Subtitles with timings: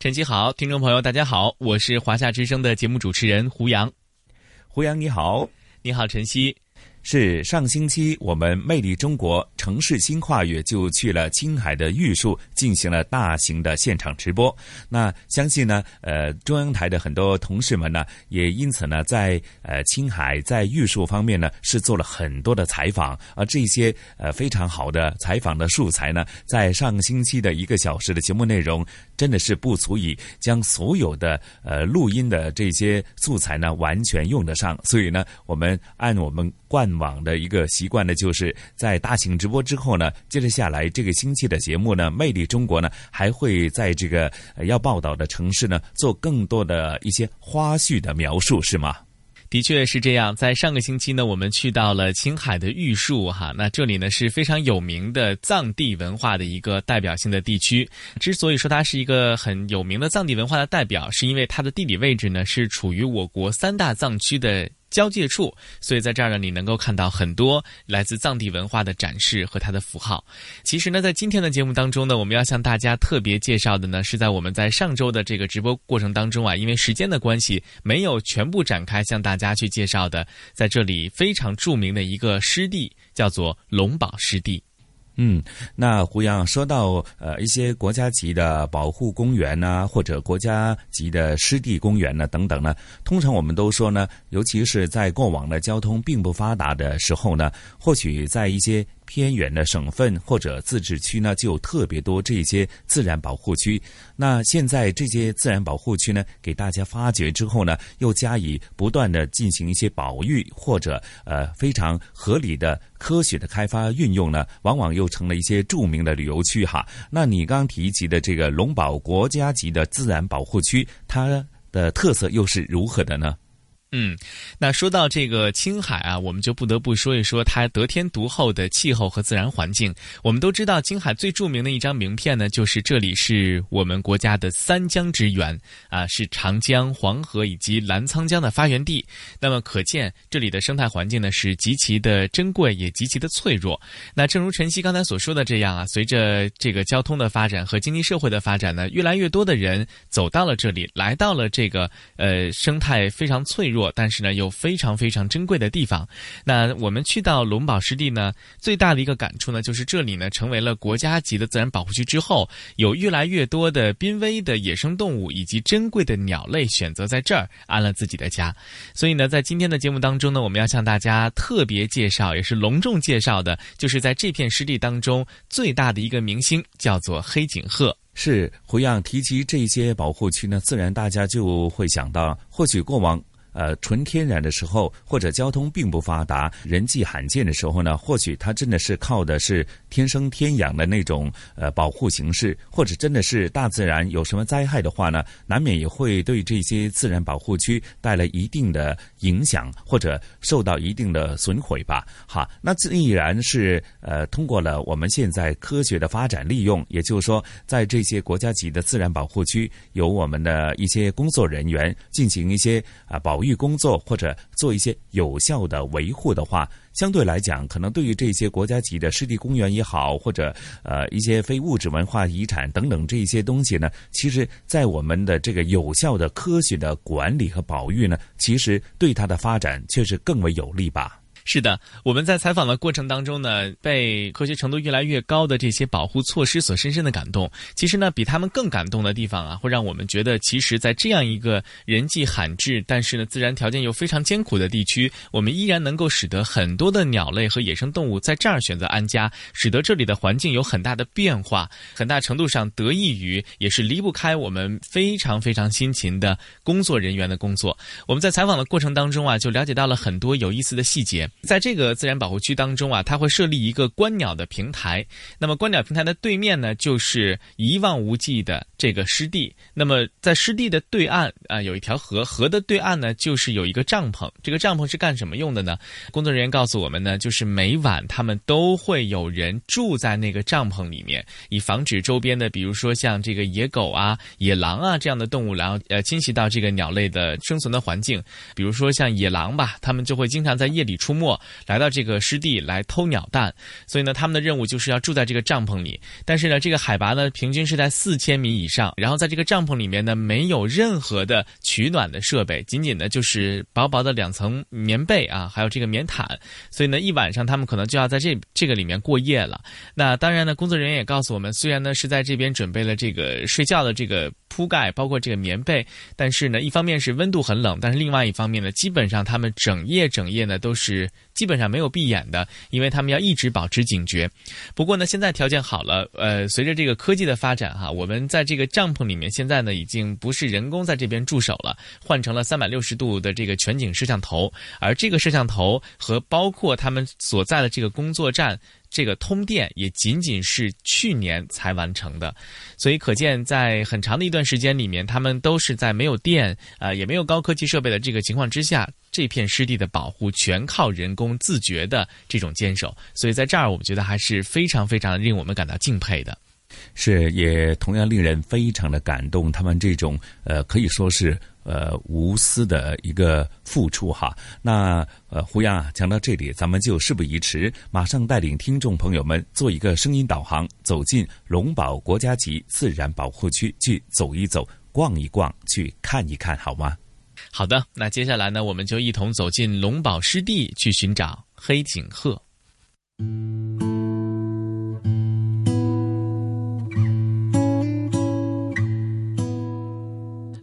[0.00, 3.90] 晨曦好，听众朋友大家好，我是华夏之声的节目主持人胡杨。
[4.68, 5.48] 胡杨你好，
[5.82, 6.56] 你好晨曦。
[7.10, 14.54] 是上星期我们魅力中国城市新跨越就去了青海的玉树进行了大型的现场直播。
[14.90, 23.18] 那相信呢，呃，中央台的很多同事们呢，也因此呢，在呃青海在玉树方面呢，是做了很多的采访。
[23.34, 28.84] 而这些呃非常好的采访的素材呢，在上星期的一个小时的节目内容，
[29.16, 34.78] 真的是不足以将所有的呃录音的这些素材呢完全用得上。
[34.84, 36.97] 所以呢，我们按我们惯。
[36.98, 44.30] 网的一个习惯呢，就是在大型直播之后呢，接着下来这个星期的节目呢，《魅力中国》呢，还会在这个
[44.64, 48.96] 要报道的城市呢，做更多的一些花絮的描述，是吗？
[49.50, 50.36] 的确是这样。
[50.36, 57.88] 在上个星期呢，我们去到了青海的玉树哈，那这里呢是非常有名的藏地文化的一个代表性的地区。
[58.20, 64.68] 之所以说它是一个很有名的藏地文化的代表，是因为它的地理位置呢是处于我国三大藏区的。
[64.90, 70.24] 交界处，所以在这儿呢，你能够看到很多来自藏地文化的展示和它的符号。
[70.64, 84.62] 其实呢，在今天的节目当中呢，我们要向大家特别介绍的呢，是在我们在上周的这个直播过程当中啊，因为时间的关系，没有全部展开向大家去介绍的，在这里非常著名的一个湿地，叫做龙宝湿地。
[85.18, 85.42] 嗯，
[85.74, 92.74] 那胡杨说到呃一些国家级的保护公园呐，或者国家级的湿地公园呢等等呢，
[93.04, 98.86] 通常我们都说呢，尤其是在过往的交通并不发达的时候呢，或许在一些。
[99.08, 103.80] 偏远的省份或者自治区呢，就特别多这些自然保护区。
[104.14, 116.86] 那现在这些自然保护区呢，给大家发掘之后呢，又加以不断的进行一些保育或者呃非常合理的科学的开发运用呢，往往又成了一些著名的旅游区哈。
[117.10, 121.42] 那你刚提及的这个龙宝国家级的自然保护区，它
[121.72, 123.34] 的特色又是如何的呢？
[123.90, 124.14] 嗯，
[124.58, 129.94] 那说到这个青海啊，我们就不得不说一说它得天独厚的气候和自然环境。
[130.22, 135.58] 我们都知道，青海最著名的一张名片呢，就是这里是我们国家的三江之源
[135.88, 139.02] 啊，是长江、黄河以及澜沧江的发源地。
[139.40, 143.80] 那么，可见这里的生态环境呢是极其的珍贵，也极其的脆弱。
[144.14, 153.77] 那正如晨曦刚才所说的这样啊，随着这个交通的发展和经济社会的发展呢，越来越多的人走到了这里，来到了这个呃生态非常脆弱。
[153.94, 156.06] 但是呢又非常非常珍贵的地方。
[156.44, 168.54] 那我们去到龙宝湿地呢，最大的一个感触呢，就是这里呢成为了国家级的自然保护区之后，有越来越多的濒危的野生动物以及珍贵的鸟类选择在这儿安了自己的家。
[168.94, 177.96] 所以呢，在今天的节目当中呢，我们要向大家特别介绍，也是隆重介绍的，就是在这片湿地当中最大的一个明星，叫做黑颈鹤。
[178.14, 183.22] 是胡样提及这些保护区呢，自然大家就会想到，或许过往。
[183.52, 202.06] 呃，纯天然的时候，或者交通并不发达、人迹罕见的时候呢，或许它真的是靠的是天生天养的那种呃保护形式，或者真的是大自然有什么灾害的话呢，难免也会对这些自然保护区带来一定的影响，或者受到一定的损毁吧。
[202.26, 213.58] 哈，那自然是呃通过了我们现在科学的发展利用，也就是说，在这些国家级的自然保护区，有我们的一些工作人员进行一些啊保保育。
[213.58, 220.54] 工作或者做一些有效的维护的话，相对来讲，可能对于这些国家级的湿地公园也好，或者
[220.84, 231.20] 呃一些非物质文化遗产等等这些东西呢，其实，在我们的这个有效的科学的管理和保育呢，其实对它的发展却是更为有利吧。
[231.50, 237.50] 是的，我们在采访的过程当中呢，被科学程度越来越高的这些保护措施所深深的感动。
[237.74, 257.74] 其实呢，比他们更感动的地方啊，会让我们觉得，其实，在这样一个人迹罕至，但是呢，自然条件又非常艰苦的地区，我们依然能够使得很多的鸟类和野生动物在这儿选择安家，使得这里的环境有很大的变化，很大程度上得益于，也是离不开我们非常非常辛勤的工作人员的工作。
[258.06, 261.26] 我们在采访的过程当中啊，就了解到了很多有意思的细节。
[261.42, 265.06] 在这个自然保护区当中啊，它会设立一个观鸟的平台。
[265.38, 269.54] 那么观鸟平台的对面呢，就是一望无际的这个湿地。
[269.72, 274.28] 那么在湿地的对岸啊，有一条河，河的对岸呢，就是有一个帐篷。
[274.42, 275.78] 这个帐篷是干什么用的呢？
[276.10, 288.20] 工作人员告诉我们呢，就是每晚他们都会有人住在那个帐篷里面，以防止周边的，比如说像这个野狗啊、野狼啊这样的动物，然后呃侵袭到这个鸟类的生存的环境。
[288.56, 291.27] 比如说像野狼吧，他们就会经常在夜里出没。
[291.66, 293.52] 来到这个湿地来偷鸟蛋，
[293.86, 295.98] 所以呢，他们的任务就是要住在这个帐篷里。
[296.24, 298.92] 但是呢，这个海拔呢，平均是在四千米以上。
[298.96, 306.26] 然后在这个帐篷里面呢，没有任何的取暖的设备，仅仅的就是薄薄的两层棉被啊，还有这个棉毯。
[306.70, 309.60] 所以呢，一晚上他们可能就要在这这个里面过夜了。
[309.94, 315.86] 那当然呢，工作人员也告诉我们，虽然呢是在这边准备了这个睡觉的这个铺盖，包括这个棉被，
[316.16, 321.08] 但是呢，一方面是温度很冷，但是另外一方面呢，基本上他们整夜整夜呢都是。
[321.34, 324.28] 基本上没有闭眼的，因为他们要一直保持警觉。
[324.74, 334.52] 不过呢，现在条件好了，呃，随着这个科技的发展哈，我们在这个帐篷里面，现在呢已经不是人工在这边驻守了，换成了三百六十度的这个全景摄像头。
[334.80, 338.58] 而这个摄像头和包括他们所在的这个工作站。
[338.90, 342.34] 这个通电也仅仅是去年才完成的，
[342.76, 352.96] 所以可见，在很长的一段时间里面，他们都是在没有电啊，也没有高科技设备的这个情况之下，这片湿地的保护全靠人工自觉的这种坚守。
[353.14, 356.36] 所以在这儿，我们觉得还是非常非常令我们感到敬佩的。
[356.94, 359.50] 是，也同样令人非常的感动。
[359.50, 361.38] 他们这种呃，可以说是。
[361.64, 364.34] 呃，无私的一个付出哈。
[364.62, 376.96] 那呃，胡杨啊，讲到这里，咱们就事不宜迟，马上带领听众朋友们做一个声音导航，走进龙宝国家级自然保护区去走一走、逛一逛、去看一看，好吗？
[377.52, 382.40] 好的，那接下来呢，我们就一同走进龙宝湿地去寻找黑颈鹤。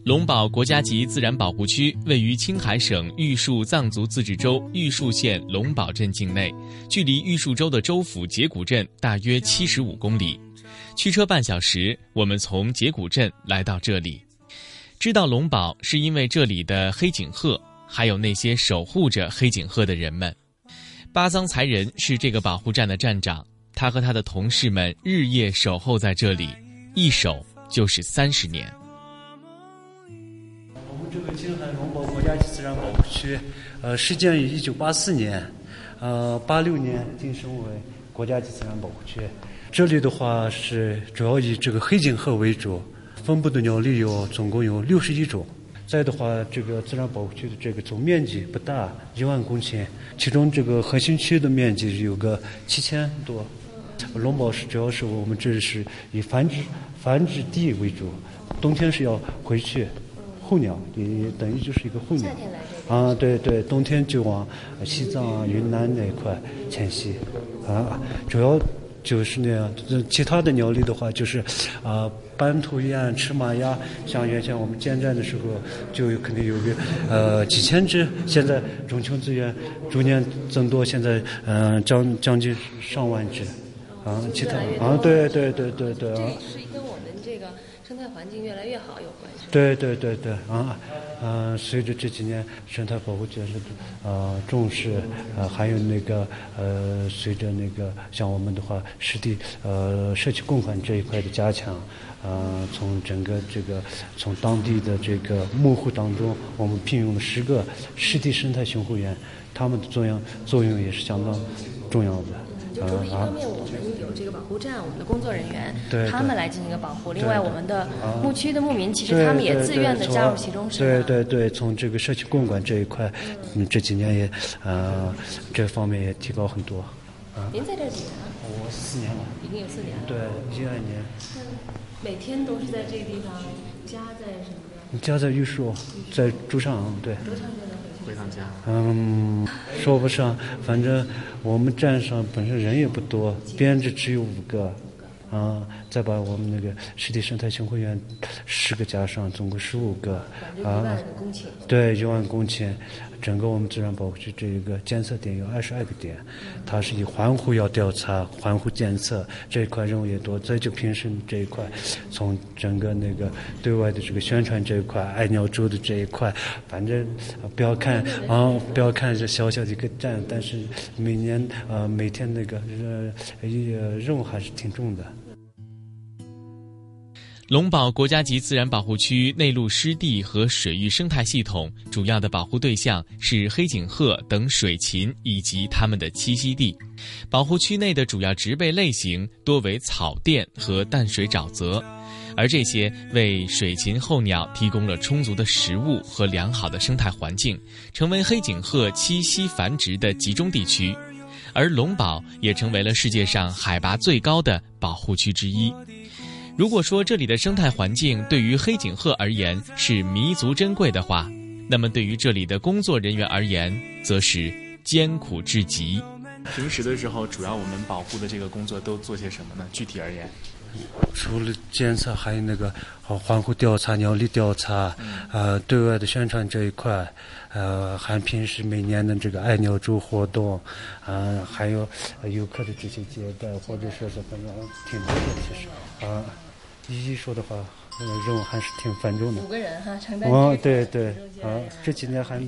[0.05, 6.53] 龙宝国家级自然保护区位于青海省玉树藏族自治州玉树县龙宝镇境内，
[6.87, 10.39] 距离玉树州的州府结古镇大约七十五公里，
[10.95, 11.97] 驱车半小时。
[12.13, 14.21] 我们从结古镇来到这里，
[14.99, 20.33] 知道龙宝是因为这里的黑颈鹤，还有那些守护着黑颈鹤的人们。
[21.11, 23.43] 巴桑才仁是这个保护站的站长，
[23.73, 26.47] 他和他的同事们日夜守候在这里，
[26.93, 28.71] 一守就是三十年。
[32.25, 33.39] 国家级自然保护区，
[33.83, 35.45] 呃，始建于一九八四年，
[36.00, 37.66] 呃，八六年晋升为
[38.12, 39.22] 国家级自然保护区。
[39.72, 42.81] 这里的话是主要以这个黑颈鹤为主，
[43.24, 45.45] 分布的鸟类有总共有六十一种。
[45.86, 49.86] 再的话，这个自然保护区的这个总面积不大，一万公顷，
[50.18, 53.45] 其中这个核心区的面积有个七千多。
[54.16, 56.56] 龙宝是主要是我们这是以繁殖
[57.00, 58.12] 繁殖地为主，
[58.60, 59.86] 冬天是要回去。
[60.47, 61.03] 候鸟也
[61.39, 62.30] 等于就是一个候鸟，
[62.88, 64.48] 啊，对对，冬天就往
[64.84, 67.15] 西藏啊、云南那一块迁徙，
[67.67, 68.60] 啊，主要
[69.03, 69.74] 就是那样。
[70.08, 71.43] 其他的鸟类的话，就是
[71.84, 75.41] 啊，斑头雁、赤马鸭，像原先我们建站的时候，
[75.91, 76.75] 就有肯定有个
[77.10, 79.53] 呃几千只，现在种群资源
[79.89, 83.41] 逐年增多，现在嗯将将近上万只，
[84.05, 86.31] 啊，其他啊，对对对对对啊。
[87.88, 89.35] 生态环境越来越好有关系。
[89.51, 90.77] 对对对对啊，
[91.23, 93.65] 嗯，随着这几年生态保护建设的
[94.03, 95.01] 呃重视，
[95.37, 101.73] 呃还有那个呃随着那个像我们的话湿地呃社区共管这一块的加强，
[102.23, 103.81] 呃从整个这个
[104.17, 107.63] 从当地的这个牧户当中，我们聘用了十个
[107.95, 109.15] 湿地生态巡护员，
[109.53, 111.33] 他们的作用作用也是相当
[111.89, 112.27] 重要的。
[112.75, 115.75] 就说一方面我们有这个保护站，我们的工作人员，
[116.10, 117.12] 他们来进行一个保护。
[117.12, 117.88] 另外，我们的
[118.24, 123.12] 牧区的牧民，其实他们也自愿的加入其中，是对对对，从这个社区共管这一块，
[123.55, 124.31] 嗯，这几年也，
[124.63, 125.13] 呃，
[125.53, 126.84] 这方面也提高很多。
[127.51, 128.13] 您在这几年？
[128.48, 129.17] 我四年了。
[129.43, 130.03] 已经有四年了。
[130.07, 130.17] 对，
[130.57, 131.03] 一二年。
[132.01, 133.43] 每天都是在这个地方，
[133.86, 134.57] 家在什么
[134.91, 135.74] 地家在玉树，
[136.13, 137.15] 在竹上，对。
[137.25, 137.75] 多长时间能
[138.05, 138.38] 回趟家？
[138.67, 139.47] 嗯，
[139.81, 141.05] 说不上，反正
[141.41, 144.74] 我们站上本身人也不多，编制只有五个。
[145.31, 148.00] 啊，再把我们那个实体生态巡回员
[148.45, 150.24] 十个加上，总共十五个。
[150.63, 150.97] 啊，
[151.67, 152.69] 对，一万公顷。
[153.25, 156.15] 整个我们自然保护区这一个监测点有二十二个点，
[156.63, 160.38] 它是以环湖要调查、环湖监测这一块任务也多。
[160.38, 161.65] 再就平时这一块，
[162.12, 163.27] 从整个那个
[163.63, 166.32] 对外的这个宣传这一块，爱鸟洲的这一块，
[166.67, 167.03] 反正
[167.55, 170.60] 不要看啊，不要看这小小的一个站，但是
[170.96, 172.62] 每年呃每天那个
[173.41, 173.50] 呃
[173.98, 175.03] 任务还是挺重的。
[177.47, 186.75] 龙宝国家级自然保护区内陆湿地和水域生态系统主要的保护对象是黑颈鹤等水禽以及它们的栖息地。
[187.29, 191.83] 保护区内的主要植被类型多为草甸和淡水沼泽，
[192.35, 197.59] 而这些为水禽候鸟提供了充足的食物和良好的生态环境，
[197.93, 200.95] 成为黑颈鹤栖息繁殖的集中地区。
[201.53, 205.71] 而龙宝也成为了世界上海拔最高的保护区之一。
[206.57, 211.29] 如果说这里的生态环境对于黑颈鹤而言是弥足珍贵的话，
[211.67, 216.01] 那么对于这里的工作人员而言，则是艰苦至极。
[216.55, 219.67] 平时的时候，主要我们保护的这个工作都做些什么呢？
[219.74, 220.29] 具体而言，
[221.13, 224.95] 除了监测，还有那个环湖调查、鸟类调查，
[225.33, 227.05] 呃，对外的宣传这一块，
[227.51, 230.57] 呃，还平时每年的这个爱鸟周活动，
[231.05, 231.85] 啊，还有
[232.29, 234.55] 游客的这些接待，或者说是反正
[234.89, 235.67] 挺多的，其实
[236.05, 236.24] 啊。
[236.88, 237.56] 一一说的话，
[238.27, 239.42] 任务还是挺繁重的。
[239.42, 241.10] 五个人哈，承担哦，对对，
[241.42, 242.39] 啊，这几年还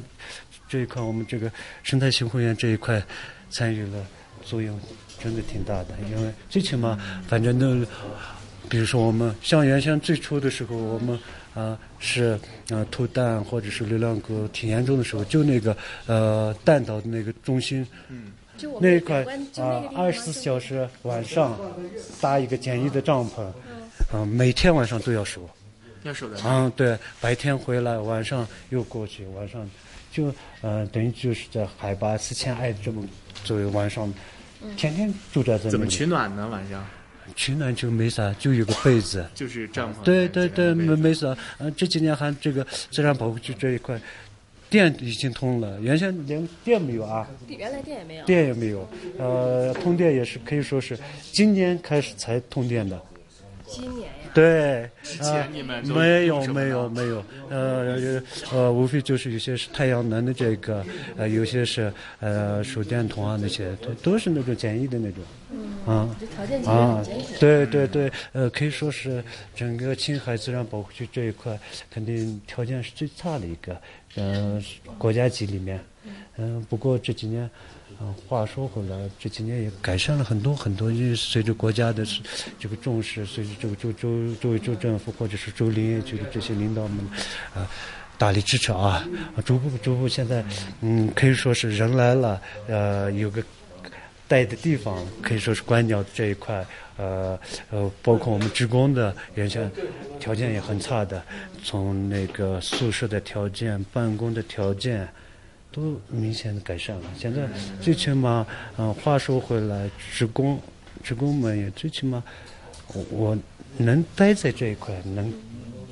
[0.70, 1.52] 这一块，我们这个
[1.84, 3.02] 生态巡回园这一块
[3.50, 4.06] 参与了
[4.44, 4.80] 作用，
[5.20, 5.90] 真的挺大的。
[6.12, 7.86] 因为最起码，反正都，
[8.70, 11.18] 比如说我们像原先最初的时候，我们
[11.56, 12.40] 啊是
[12.70, 15.76] 啊偷蛋或者是流浪狗挺严重的时候，就那个
[16.06, 18.34] 呃蛋岛的那个中心，嗯，
[18.80, 19.26] 那一块
[19.56, 21.58] 啊二十四小时晚上
[22.22, 23.44] 搭一个简易的帐篷。
[24.14, 25.50] 嗯，每天晚上都要守，
[26.04, 26.38] 要守的。
[26.46, 29.70] 嗯，对，白天回来，晚上又过去，晚上
[30.12, 33.06] 就嗯，等于就是在海拔四千二这么
[33.44, 34.14] 左右，晚上
[34.78, 35.70] 天天住在这。
[35.70, 36.48] 怎么取暖呢？
[36.48, 36.86] 晚上？
[37.36, 39.28] 取暖就没啥，就有个被子。
[39.36, 40.02] 就是帐篷。
[40.04, 41.38] 对对对，没没啥。
[41.58, 44.00] 嗯，这几年还这个自然保护区这一块，
[44.70, 47.28] 电已经通了，原先连电没有啊。
[47.50, 48.26] 原来电也没有。
[48.26, 50.98] 电也没有，呃，通电也是可以说是
[51.34, 52.98] 今年开始才通电的。
[53.68, 54.32] 今年呀？
[54.34, 58.22] 对，之前你们没有没有没有，呃
[58.52, 60.86] 呃，无非就是有些是太阳能的这个，
[61.18, 65.24] 呃，有些是呃手电筒啊那些，都都是那种简易的那种。
[65.86, 66.10] 嗯。
[66.66, 67.04] 啊。
[67.40, 69.24] 对对对，呃，可以说是
[69.56, 71.60] 整个青海自然保护区这一块，
[71.92, 73.82] 肯定条件是最差的一个，
[74.16, 74.64] 嗯，
[74.98, 75.80] 国家级里面。
[76.38, 76.66] 嗯。
[76.70, 77.50] 不过这几年。
[78.00, 80.92] 啊，话说回来，这几年也改善了很多很多。
[80.92, 82.06] 因为随着国家的
[82.60, 87.00] 这个重视，随着这个州州州州政府或者是州林业局的这些领导们
[87.56, 87.68] 啊
[88.18, 89.04] 大力支持啊，
[89.44, 90.46] 逐步逐步现在
[90.82, 93.44] 嗯可以说是人来了，呃有个
[94.28, 96.64] 待的地方，可以说是观鸟这一块，
[96.98, 97.40] 呃
[97.72, 99.72] 呃包括我们职工的原先
[100.20, 101.24] 条件也很差的，
[101.64, 105.08] 从那个宿舍的条件、办公的条件。
[105.78, 107.04] 都明显的改善了。
[107.16, 107.48] 现在
[107.80, 108.44] 最起码，
[108.78, 110.60] 嗯，话说回来，职工，
[111.04, 112.24] 职工们也最起码，
[113.12, 113.38] 我
[113.78, 115.32] 能待在这一块，能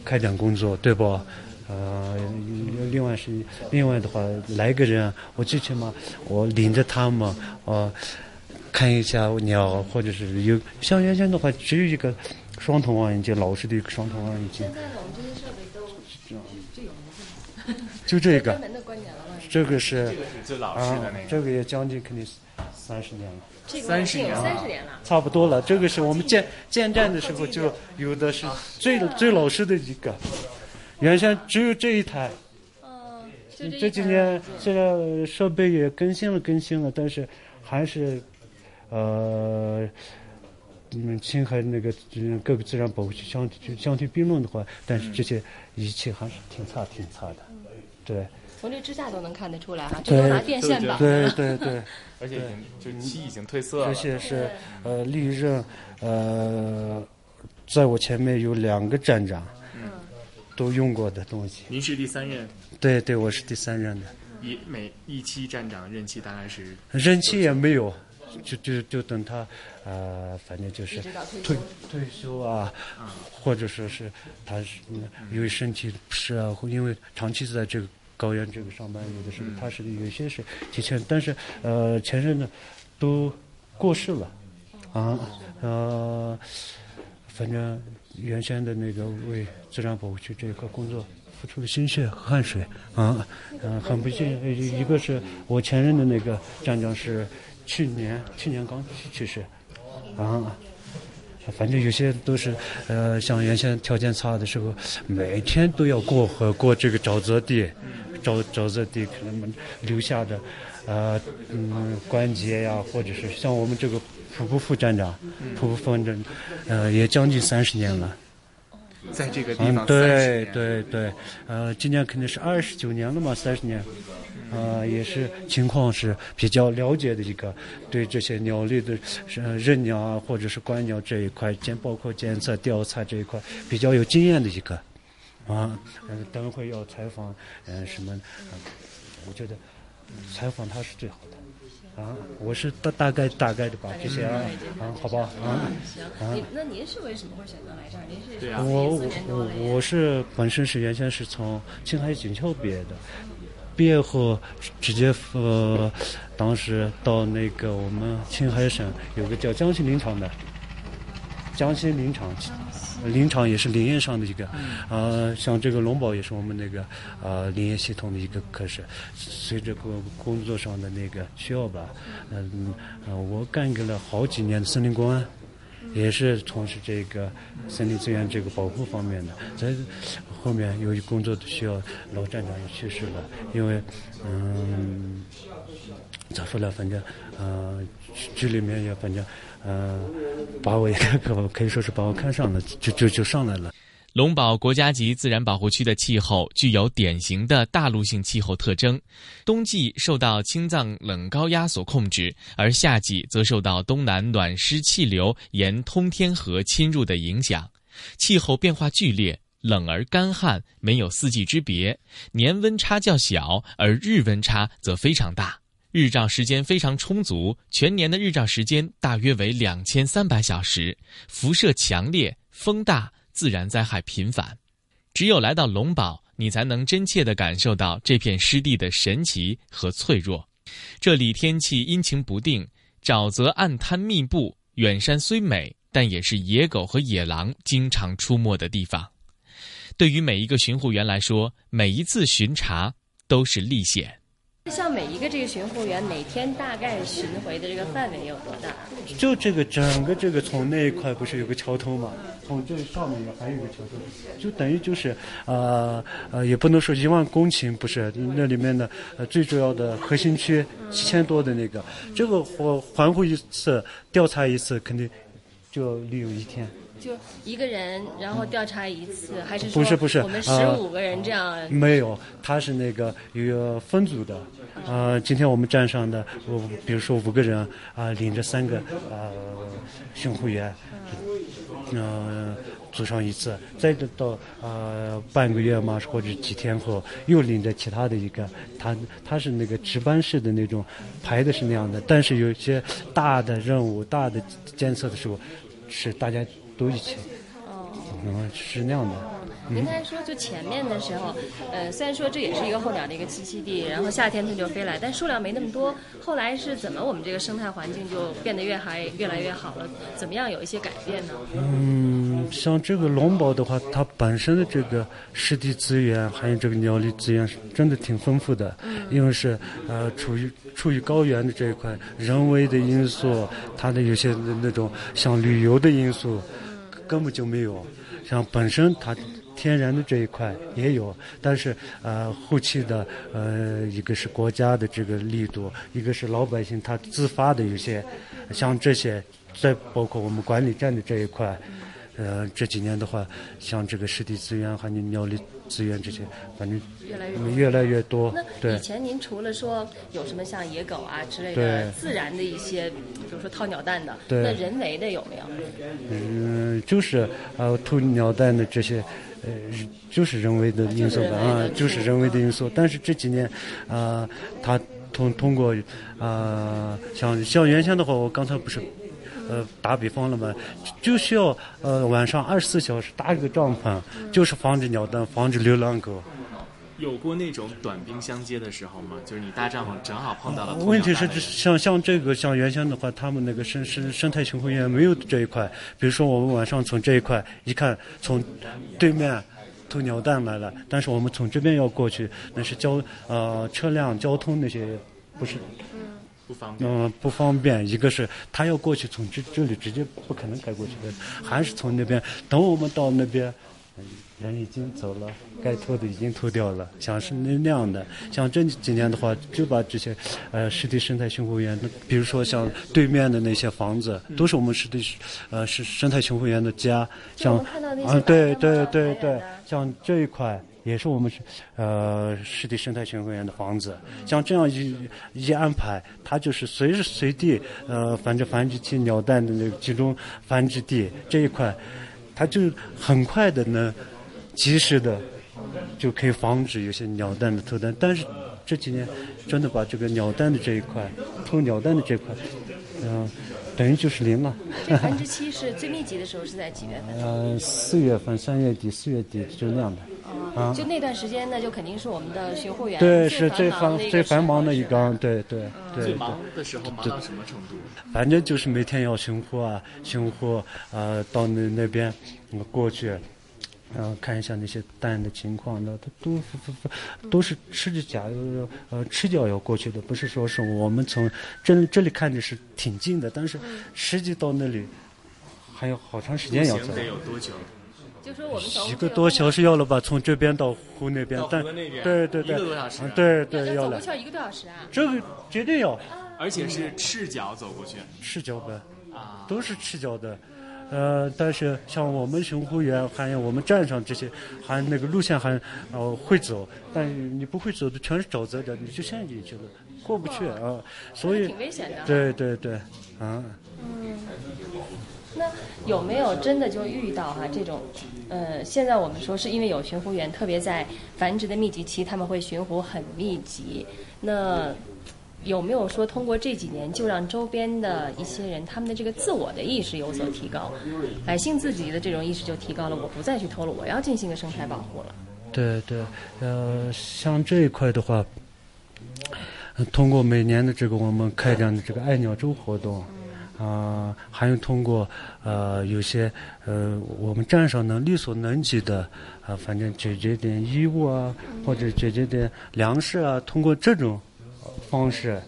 [0.03, 1.19] 开展工作，对不？
[1.67, 2.17] 呃，
[2.91, 3.31] 另外是
[3.69, 5.93] 另外的话，来个人，我最起码
[6.27, 7.91] 我领着他们，呃，
[8.71, 12.11] 看一下鸟，或者是有像原先的话，只有一个
[12.57, 14.65] 双筒望远镜，老式的一个双筒望远镜。
[14.65, 15.87] 现在我们这些设备都
[18.07, 18.53] 就这个。
[18.57, 19.09] 专门的观鸟
[19.59, 19.65] 了。
[19.65, 22.33] 这个是最老式的那个，这个也将近肯定是
[22.75, 25.61] 三十年了，三十年三十年了，差不多了。
[25.61, 28.45] 这个是我们建建站的时候就有的是
[28.77, 30.13] 最最老式的一个，
[30.99, 32.29] 原先只有这一台。
[32.83, 33.31] 嗯，
[33.79, 37.27] 这几年现在设备也更新了更新了，但是
[37.63, 38.21] 还是
[38.89, 39.87] 呃，
[40.89, 41.93] 你们，青海那个
[42.43, 45.41] 各个自然保护区相相提并论的话，但是这些
[45.75, 47.37] 仪器还是挺差挺差的，
[48.03, 48.25] 对。
[48.65, 51.29] 从这支架都能看得出来哈，这都拿电线绑的。
[51.29, 51.83] 对对对，
[52.19, 52.41] 而且
[52.79, 53.85] 就漆已经褪色了。
[53.85, 54.49] 而且是
[54.81, 55.63] 呃，历任
[55.99, 57.07] 呃，
[57.67, 59.91] 在我前面有两个站长，嗯
[60.55, 61.65] 都用过的东西。
[61.67, 62.49] 您是第三任？
[62.79, 64.07] 对对，我是第三任的。
[64.41, 66.75] 一每一期站长任期大概是？
[66.89, 67.93] 任期也没有，
[68.43, 69.45] 就就就等他
[69.83, 70.99] 呃，反正就是
[71.43, 71.55] 退
[71.91, 72.73] 退休啊，
[73.31, 74.11] 或者说是
[74.43, 74.79] 他是
[75.31, 77.87] 因为身体不适啊，或因为长期在这个。
[78.17, 82.49] 高原这个上班，有的时候他是有些是提前，但是呃前任呢
[82.97, 83.31] 都
[83.77, 84.31] 过世了，
[84.93, 85.19] 啊
[85.61, 86.39] 呃
[87.27, 87.81] 反正
[88.17, 91.05] 原先的那个为自然保护区这一块工作
[91.41, 93.27] 付出了心血和汗水啊，
[93.61, 97.27] 嗯很不幸，一个是我前任的那个站长是
[97.65, 99.43] 去年去年刚去世，
[100.17, 100.55] 啊。
[101.51, 102.53] 反正有些都是，
[102.87, 104.73] 呃，像原先条件差的时候，
[105.07, 107.69] 每天都要过河过这个沼泽地，
[108.23, 110.39] 沼沼泽地可能留下的，
[110.85, 113.99] 呃，嗯，关节呀，或者是像我们这个
[114.35, 115.13] 瀑布副站长，
[115.55, 116.23] 瀑布副站长，
[116.67, 118.15] 呃，也将近三十年了，
[119.11, 121.11] 在这个地方，对对对，
[121.47, 123.83] 呃，今年肯定是二十九年了嘛，三十年。
[124.51, 127.53] 呃，也是情况是比较了解的一个，
[127.89, 128.97] 对这些鸟类的
[129.57, 134.75] 认鸟啊，或者是观鸟这一块，监包括监测调查这一块比较有经验的一个，
[135.47, 137.35] 啊，嗯，等会要采访，
[137.65, 138.21] 嗯，什么，
[139.27, 139.55] 我觉得
[140.31, 141.37] 采访他是最好的，
[141.95, 144.41] 啊，我是大大概大概的吧这些啊，
[144.79, 145.63] 啊，好吧，啊，
[146.33, 148.03] 行，那您是为什么会选择来这儿？
[148.09, 148.99] 您是我我
[149.29, 152.95] 我我是本身是原先是从青海锦绣毕业的。
[153.77, 154.39] 毕业后
[154.79, 155.91] 直接呃，
[156.37, 160.31] 当时到那个我们青海省有个叫江西林场的，
[161.57, 162.29] 江西林场，
[163.05, 164.47] 林场也是林业上的一个，
[164.89, 166.85] 呃，像这个龙宝也是我们那个
[167.23, 168.83] 呃林业系统的一个科室。
[169.15, 171.89] 随着工工作上的那个需要吧，
[172.31, 172.73] 嗯，
[173.07, 175.25] 呃，我干给了好几年的森林公安。
[175.93, 177.31] 也是从事这个
[177.69, 179.73] 森林资源这个保护方面的，在
[180.41, 181.81] 后面由于工作的需要，
[182.11, 183.23] 老站长也去世了。
[183.53, 183.81] 因为，
[184.25, 185.23] 嗯，
[186.31, 186.69] 咋说呢？
[186.71, 187.01] 反正，
[187.39, 187.81] 呃，
[188.35, 189.23] 局里面也反正，
[189.65, 189.99] 呃，
[190.61, 193.73] 把我也可可以说是把我看上了，就就就上来了。
[194.13, 198.97] 龙宝国家级自然保护区的气候具有典型的大陆性气候特征，
[199.43, 207.69] 冬季受到青藏冷高压所控制，而夏季则受到东南暖湿气流沿通天河侵入的影响，
[208.17, 211.99] 气候变化剧烈，冷而干旱，没有四季之别，
[212.31, 215.59] 年温差较小，而日温差则非常大，
[215.97, 220.97] 日照时间非常充足，全年的日照时间大约为两千三百小时，
[221.29, 223.09] 辐射强烈，风大。
[223.31, 224.57] 自然灾害频繁，
[225.13, 230.45] 只有来到龙宝，你才能真切地感受到这片湿地的神奇和脆弱。
[230.99, 232.67] 这里天气阴晴不定，
[233.01, 239.05] 沼泽暗滩密布，远山虽美，但也是野狗和野狼经常出没的地方。
[239.95, 242.93] 对于每一个巡护员来说，每一次巡查
[243.29, 244.13] 都是历险。
[244.71, 248.69] 像每一个这个巡护员每天大概巡回的这个范围有多大？
[249.15, 252.11] 就这个整个这个从那一块不是有个桥头嘛？
[252.47, 265.07] 从这上面还有一个桥头，就等于就是呃呃，也不能说一万公顷，不是那里面的呃最主要的核心区七千多的那个，这个环环护一次调查一次肯定
[265.71, 266.67] 就要利用一天。
[266.99, 267.11] 就
[267.43, 271.71] 一个人，然后调查一次，还是不是不是我们十五个人这样？
[271.71, 274.39] 没有，他是那个一个分组的。
[274.85, 279.31] 呃，今天我们站上的，我比如说五个人啊，领着三个呃
[280.13, 280.73] 巡护员，
[281.91, 282.55] 嗯，
[282.91, 290.83] 组上一次，再到呃半个月嘛，或者几天后，又领着其他的一个，他他是那个值班式的那种
[291.23, 292.81] 排的是那样的，但是有些
[293.13, 294.41] 大的任务、大的
[294.75, 295.39] 监测的时候，
[295.87, 296.45] 是大家。
[296.77, 297.15] 都一起，
[298.25, 299.15] 嗯，是那样的。
[299.67, 301.33] 您刚才说，就前面的时候，
[301.71, 305.95] 呃，虽然说这也是一个候鸟的一个栖息地，然后夏天它就飞来，但数量没那么多。
[306.21, 309.89] 后来是怎么，我们这个生态环境就变得越还越来越好了？
[310.15, 311.33] 怎么样有一些改变呢？
[311.55, 318.77] 嗯，像这个龙宝的话，它本身的这个湿地资源还有这个鸟类资源是真的挺丰富的。
[318.83, 319.07] 嗯。
[319.09, 319.57] 因为是
[319.87, 326.39] 呃，处于处于高原的这一块，人为的因素，它的有些那种像旅游的因素。
[327.07, 327.85] 根本就没有，
[328.27, 329.15] 像本身它
[329.55, 338.03] 天然的这一块也有，但是呃后期的呃一个是国家的这个力度，一个是老百姓他自发的有些，
[338.51, 339.23] 像这些，
[339.59, 341.57] 再包括我们管理站的这一块，
[342.17, 343.25] 呃这几年的话，
[343.59, 345.37] 像这个湿地资源还有鸟类。
[345.67, 346.21] 资源这些，
[346.57, 348.33] 反正越来越越来越多。
[348.61, 352.95] 那以前您除了说有什么像野狗啊之类的自然的一些，比
[353.31, 355.43] 如说掏鸟蛋的，那人为的有没有？
[356.09, 359.03] 嗯，就是呃偷鸟蛋的这些，
[359.43, 359.51] 呃，
[360.09, 362.69] 就是人为的因素吧啊，就是人为的因素。
[362.73, 363.49] 但是这几年，
[363.87, 364.27] 啊，
[364.61, 364.79] 他
[365.11, 365.75] 通通过
[366.19, 368.81] 啊，像像原先的话，我刚才不是。
[369.49, 370.53] 呃，打比方了嘛，
[371.01, 376.21] 就需要呃晚上二十四小时搭一个帐篷，就是防止鸟蛋，防止流浪狗。
[376.97, 379.17] 有过那种短兵相接的时候吗？
[379.25, 380.75] 就是你搭帐篷正好碰到了。
[380.75, 385.69] 问题是，像像这个像原先的话，他们那个生生生态巡回员没有这一块。
[385.99, 388.41] 比如说，我们晚上从这一块一看，从
[388.97, 389.43] 对面
[389.89, 394.97] 偷鸟蛋来了，但是我们从这边要过去，那是交呃车辆交通那些
[395.37, 395.57] 不是。
[396.47, 396.89] 不方便。
[396.89, 397.87] 嗯，不方便。
[397.87, 402.21] 一个是他要过去，从这这里直接不可能开过去的，还是从那边。
[402.47, 403.53] 等我们到那边。
[404.41, 405.31] 人已经走了，
[405.63, 406.89] 该脱的已经脱掉了。
[406.99, 410.13] 像是那那样的，像这几年的话，就把这些，
[410.51, 415.01] 呃，湿地生态巡护员，比如说像对面的那些房子，都是我们湿地，
[415.49, 417.07] 呃，是生态巡护员的家。
[417.37, 417.57] 像
[418.05, 421.39] 啊，对对对对，像这一块也是我们是，
[421.75, 423.97] 呃，湿地生态巡回员的房子。
[424.25, 424.95] 像这样一
[425.33, 430.15] 一安排，它就是随时随地，呃，反正繁殖期鸟蛋的那个集中
[430.47, 431.75] 繁殖地这一块，
[432.33, 433.93] 它就很快的呢。
[434.53, 435.19] 及时的
[435.99, 438.25] 就可以防止有些鸟蛋的偷蛋，但是
[438.65, 439.05] 这几年
[439.49, 441.11] 真的把这个鸟蛋的这一块
[441.45, 442.33] 偷鸟蛋的这块，
[443.03, 443.29] 嗯，
[443.77, 444.55] 等于就是零了。
[444.87, 447.23] 这繁殖期是最密集的时候是在几月份？
[447.23, 450.01] 呃，四月份、三月底、四月底就那样的。
[450.59, 456.05] 啊，就那段时间呢，就肯定是我们的巡护员对是最繁最繁忙的一个对对对。
[456.05, 457.75] 最忙的时候忙到什么程度？
[458.11, 460.61] 反正就是每天要巡护啊，巡护
[460.91, 462.13] 呃到那那边
[462.71, 463.13] 过去。
[463.93, 466.41] 然后看一下那些蛋的情况，那它都
[467.21, 468.25] 都都是吃着脚，
[468.89, 471.29] 呃，赤脚要过去的，不是说是我们从
[471.63, 473.59] 这这里看着是挺近的，但是
[473.93, 474.85] 实际到那里
[475.73, 476.93] 还有好长时间要走。
[476.93, 477.51] 得有多久？
[478.23, 479.99] 就说我们从一个多小时要了吧？
[479.99, 483.99] 从这边到湖那边，但对对对，一个多小时，对对要了。
[484.01, 484.73] 走过去一个多小时啊？
[484.91, 485.97] 这个绝对要，
[486.39, 487.97] 而且是赤脚走过去。
[488.21, 488.81] 赤脚的，
[489.15, 490.37] 啊，都是赤脚的。
[490.91, 494.29] 呃，但是像我们巡护员，还有我们站上这些，
[494.65, 495.59] 还那个路线还
[495.91, 497.07] 呃会走，但
[497.39, 499.61] 你不会走的全是沼泽的，你就陷进去了，
[500.03, 500.79] 过不去啊。
[501.13, 501.97] 所以挺危险的。
[502.05, 502.75] 对对对，
[503.19, 503.43] 啊。
[503.81, 504.17] 嗯，
[505.35, 505.51] 那
[505.85, 507.81] 有没有真的就遇到哈这种？
[508.29, 510.85] 呃，现在我们说是因为有巡护员，特别在
[511.17, 513.85] 繁殖的密集期，他们会巡湖很密集，
[514.21, 514.73] 那。
[515.45, 520.71] 有没有说通过这几年就让周边的一些人他们的这个自我的意识有所提高，
[521.25, 525.15] 百姓自己的这种意识就提高了，我不再去偷了，我要进行一个生态保护了。
[525.51, 526.03] 对对，
[526.39, 528.25] 呃，像这一块的话，
[529.91, 533.03] 通过每年的这个我们开展的这个爱鸟周活动，
[533.59, 535.07] 啊，还有通过
[535.43, 536.31] 呃有些
[536.65, 539.07] 呃我们站上能力所能及的
[539.45, 544.19] 啊，反正解决点衣物啊，或者解决点粮食啊，通过这种。
[544.89, 545.41] 方式，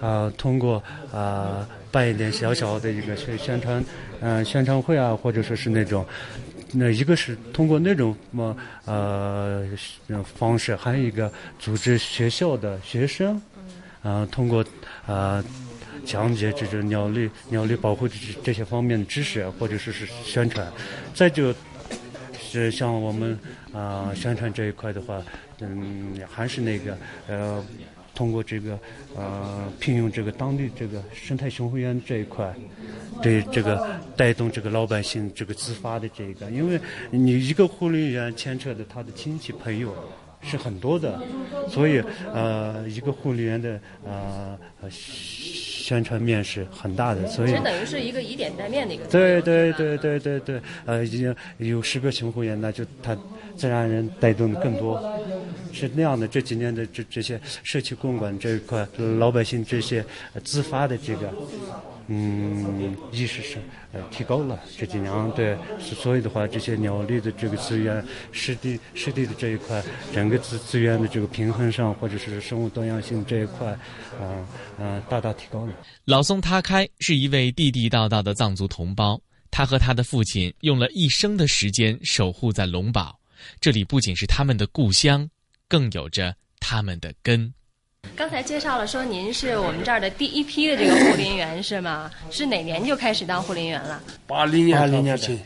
[0.00, 3.84] 啊，通过啊办一点小小的一个宣宣传，
[4.20, 6.04] 嗯，宣传会啊，或者说是那种，
[6.72, 9.66] 那一个是通过那种么呃
[10.38, 13.40] 方式，还有一个组织学校的学生，
[14.02, 14.64] 啊，通过
[15.06, 15.42] 啊
[16.04, 20.70] 讲解这种鸟类鸟类保护这这些方面的知识，或者说是宣传，
[21.14, 21.54] 再就
[22.38, 23.38] 是像我们
[23.72, 25.22] 啊宣传这一块的话，
[25.60, 26.96] 嗯，还是那个
[27.26, 27.64] 呃。
[28.16, 28.76] 通过这个
[29.14, 32.52] 呃，聘用这个当地这个生态巡回员这一块，
[33.22, 39.94] 对这个带动这个老百姓这个自发的这个，因为你一个护林员牵扯的他的亲戚朋友
[40.40, 41.20] 是很多的，
[41.68, 42.02] 所以
[42.32, 44.58] 呃，一个护林员的呃
[45.86, 49.04] 宣传面是很大的，所以等于是一个以点带面的一个。
[49.06, 53.16] 对对对对对对，呃，已经有十个巡回员，那就他
[53.56, 55.00] 自然人带动的更多。
[55.72, 58.84] 是那样的，这几年的这这些社区公馆这一块，
[59.20, 60.04] 老百姓这些
[60.42, 61.32] 自发的这个，
[62.08, 63.58] 嗯，意识是
[63.92, 64.60] 呃提高了。
[64.78, 73.68] 这几年对，所以的话，这些鸟类的这个资源、湿地湿地的这一块，整个资资源的这个平衡上，或者是生物多样性这一块，
[74.20, 74.46] 啊
[74.78, 75.72] 啊，大大提高了。
[76.04, 83.18] 老松他开是一位地地道道的藏族同胞，他和他的父亲用了一生的时间守护在龙堡，
[83.60, 85.28] 这里不仅是他们的故乡。
[85.68, 87.52] 更有着他们的根。
[88.14, 92.10] 刚才介绍了说您是我们这儿的第一批的这个护林员是吗？
[92.30, 94.02] 是哪年就开始当护林员了？
[94.26, 95.38] 八零年，八零年前，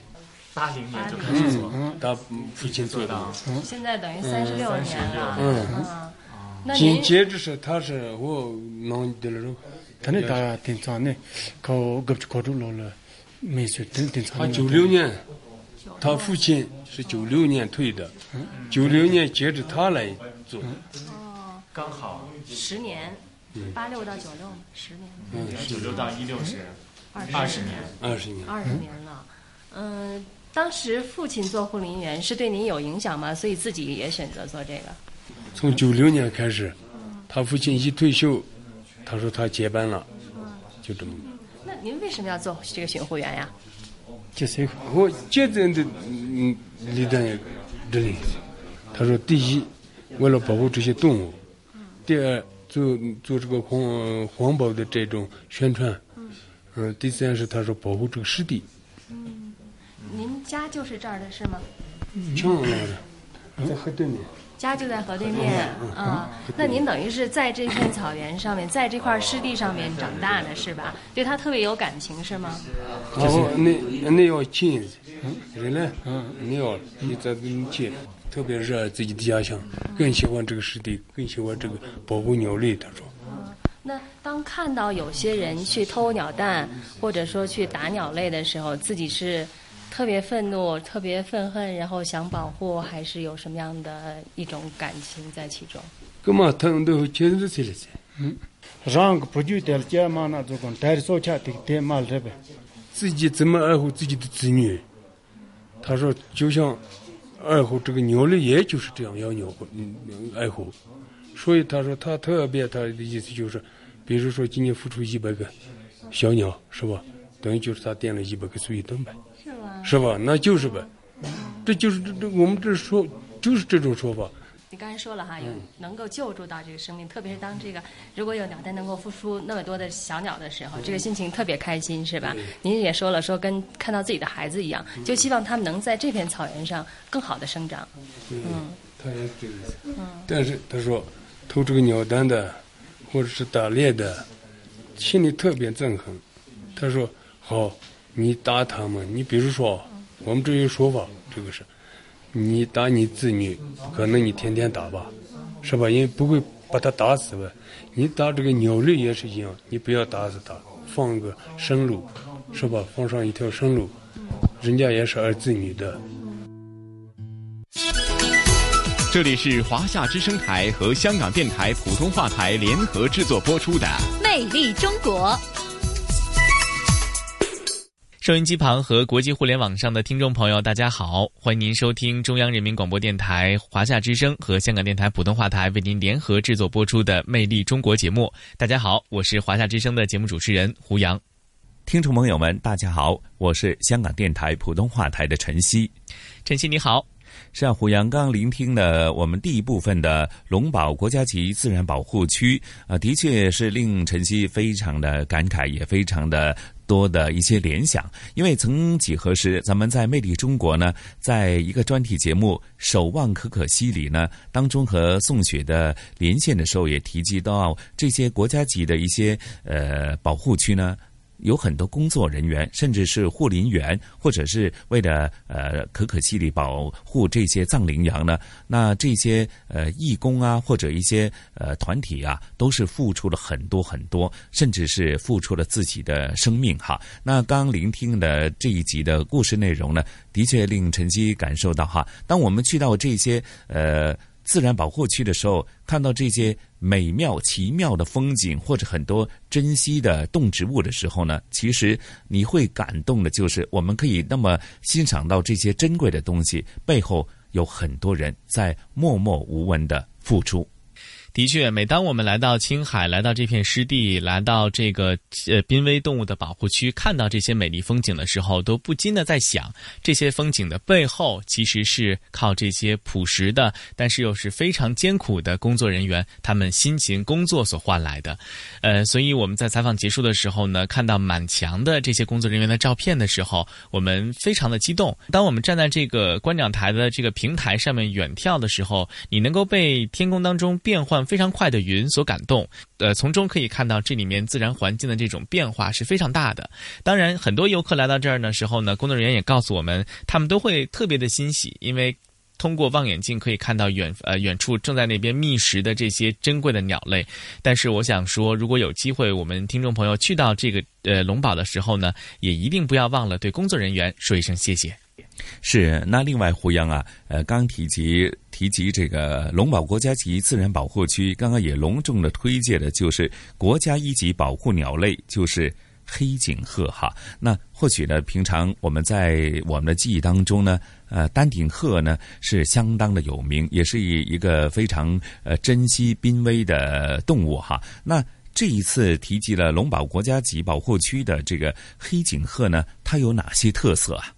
[0.52, 2.14] 八零年就开始做，他
[2.54, 3.18] 父亲做的。
[3.64, 5.36] 现在等于三十六年了。
[5.38, 6.10] 嗯，
[6.64, 9.54] 那您接着是他是我弄的了，
[10.02, 11.14] 他那大挺长的，
[11.62, 12.92] 考考考住了了，
[13.40, 14.38] 没事，挺挺长。
[14.38, 15.10] 他九六年，
[16.00, 16.68] 他父亲。
[16.92, 18.10] 是九六年退的，
[18.68, 20.08] 九六年接着他来
[20.44, 23.14] 做，哦，刚好十年，
[23.72, 26.66] 八六到九六，十年，九六到一六是
[27.12, 29.24] 二二十年，二十年，二十年了。
[29.74, 33.34] 嗯，当时父亲做护林员是对您有影响吗？
[33.34, 34.84] 所以自己也选择做这个？
[35.54, 36.72] 从九六年开始，
[37.28, 38.42] 他父亲一退休，
[39.04, 40.04] 他说他接班了，
[40.82, 41.14] 就这么。
[41.64, 43.48] 那您为什么要做这个巡护员呀？
[44.34, 44.68] 接谁？
[44.92, 47.38] 我接诊的嗯，李大爷
[47.92, 48.14] 这里，
[48.92, 49.64] 他说第一，
[50.18, 51.32] 为了保护这些动物；
[52.06, 55.92] 第二，做做这个环环保的这种宣传；
[56.76, 58.62] 嗯，第三是他说保护这个湿地。
[59.10, 59.52] 嗯，
[60.12, 61.58] 您家就是这儿的是吗？
[62.36, 64.18] 墙上的，在河对面。
[64.58, 70.94] 家就在河对面啊，那您等于是在这片草原上面，在这块湿地上面长大的是吧？
[71.14, 72.54] 对他特别有感情是吗？
[73.16, 74.86] 哦，那那要近，
[75.54, 75.90] 人呢？
[76.04, 77.90] 嗯，你要你在你去，
[78.30, 79.60] 特别热爱自己的家乡，
[79.98, 81.74] 更喜欢这个湿地，更喜欢这个
[82.06, 82.76] 保护鸟类。
[82.76, 83.06] 他说。
[83.82, 86.68] 那当看到有些人去偷鸟蛋，
[87.00, 89.46] 或者说去打鸟类的时候，自己是？
[89.92, 95.82] 特别愤怒，特别愤恨，然后想保护，还是有什么样的一种感情在其中？
[96.22, 97.88] 干嘛他们都亲自去了噻？
[98.20, 98.36] 嗯，
[98.84, 100.28] 让个不就得了家嘛？
[100.30, 102.30] 那做工带着手家的带嘛了呗。
[102.92, 104.78] 自己怎么爱护自己的子女？
[105.82, 106.78] 他说，就像
[107.44, 109.94] 爱护这个鸟类，也就是这样要牛嗯
[110.36, 110.72] 爱护。
[111.36, 113.62] 所以他说，他特别他的意思就是，
[114.04, 115.46] 比如说今年孵出一百个
[116.10, 117.02] 小鸟，是吧？
[117.40, 119.12] 等于就是他垫了一百个水灯呗。
[119.82, 120.18] 是吧？
[120.20, 120.84] 那就是呗，
[121.64, 123.06] 这就是这这我们这说
[123.40, 124.30] 就是这种说法。
[124.72, 125.46] 你刚才说了哈，有
[125.78, 127.82] 能够救助到这个生命，特别是当这个
[128.14, 132.36] 如果有鸟蛋能够孵出那么多的小鸟的时候，这个心情特别开心，是吧？
[132.62, 137.86] 您也说了，说跟看到自己的孩子一样，就希望他们能在这片草原上更好的生长。
[138.30, 138.70] 嗯，
[139.02, 139.74] 他也这个意思。
[139.82, 141.04] 嗯，但是他说
[141.48, 142.54] 偷这个鸟蛋的，
[143.12, 144.24] 或者是打猎的，
[144.96, 146.16] 心里特别憎恨。
[146.76, 147.72] 他说好。
[148.12, 149.80] 你打他们，你比如说，
[150.24, 151.64] 我们这有说法，这个是，
[152.32, 153.58] 你打你子女，
[153.94, 155.06] 可能你天天打吧，
[155.62, 155.90] 是吧？
[155.90, 156.40] 因为不会
[156.70, 157.50] 把他打死吧？
[157.92, 160.54] 你打这个鸟类也是一样，你不要打死它，
[160.86, 162.06] 放个生路，
[162.52, 162.84] 是吧？
[162.94, 163.90] 放上一条生路，
[164.62, 166.00] 人家也是儿子女的。
[169.12, 173.84] 这里是华夏之声台和香港电台普通话台联合制作播出的
[174.22, 175.36] 《魅力中国》。
[178.30, 181.26] 收音机旁和国际互联网上的听众朋友，大家好！
[181.34, 188.32] 欢迎您收听中央人民广播电台华夏之声和香港电台普通话台为您联合制作播出的《魅力中国》节目。
[188.56, 191.20] 大家好，我是华夏之声的节目主持人胡杨。
[191.86, 195.90] 听众朋友们，大家好，我是香港电台普通话台的陈曦。
[196.44, 197.04] 陈曦你好。
[197.52, 206.56] 是啊，胡杨刚聆听了我们第一部分的龙宝国家级自然保护区啊，的确是令晨曦非常的感慨，也非常的
[206.90, 208.10] 多的一些联想。
[208.34, 220.96] 因为曾几何时，咱们在《魅力中国》呢，在一个专题节目《守望可可西里》呢当中和宋雪的连线的时候，也提及到这些国家级的一些呃保护区呢。
[221.42, 237.00] 有很多工作人员，甚至是护林员，或者是为了呃可可西里保护这些藏羚羊呢，那这些呃义工啊，或者一些呃团体啊，都是付出了很多很多，甚至是付出了自己的生命哈。
[237.22, 244.16] 那刚聆听的这一集的故事内容呢，的确令晨曦感受到哈，当我们去到这些呃。
[244.50, 260.68] 自然保护区的时候，看到这些美妙奇妙的风景，或者很多珍稀的动植物的时候呢，其实你会感动的，就是我们可以那么欣赏到这些珍贵的东西背后有很多人在默默无闻的付出。
[261.32, 265.16] 的确，每当我们来到青海，来到这片湿地，来到这个
[265.46, 278.36] 呃濒危动物的保护区，看到这些美丽风景的时候，都不禁的在想，这些风景的背后，其实是靠这些朴实的，但是又是非常艰苦的工作人员，他们辛勤工作所换来的。
[278.80, 285.16] 呃，所以我们在采访结束的时候呢，看到满墙的这些工作人员的照片的时候，我们非常的激动。
[285.30, 291.19] 当我们站在这个观鸟台的这个平台上面远眺的时候，你能够被天空当中变换。
[291.24, 296.68] 非常快的云所感动，呃，从中可以看到这里面自然环境的这种变化是非常大的。
[297.02, 302.16] 当然，很多游客来到这儿的时候呢，工作人员也告诉我们，他们都会特别的欣喜，因为
[302.58, 307.26] 通过望远镜可以看到远呃远处正在那边觅食的这些珍贵的鸟类。
[307.62, 314.94] 但是，我想说，如果有机会，我们听众朋友去到这个呃龙堡的时候呢，也一定不要忘了对工作人员说一声谢谢。
[315.62, 325.72] 是，那另外胡杨啊，呃，刚提及提及这个龙宝国家级自然保护区，刚刚也隆重的推介的就是国家一级保护鸟类，就是
[326.04, 327.14] 黑颈鹤哈。
[327.38, 337.80] 那或许呢，平常我们在我们的记忆当中呢，呃，丹顶鹤呢是相当的有名，也是一一个非常呃珍稀濒危的动物哈。
[338.02, 344.34] 那这一次提及了龙宝国家级保护区的这个黑颈鹤呢，它有哪些特色啊？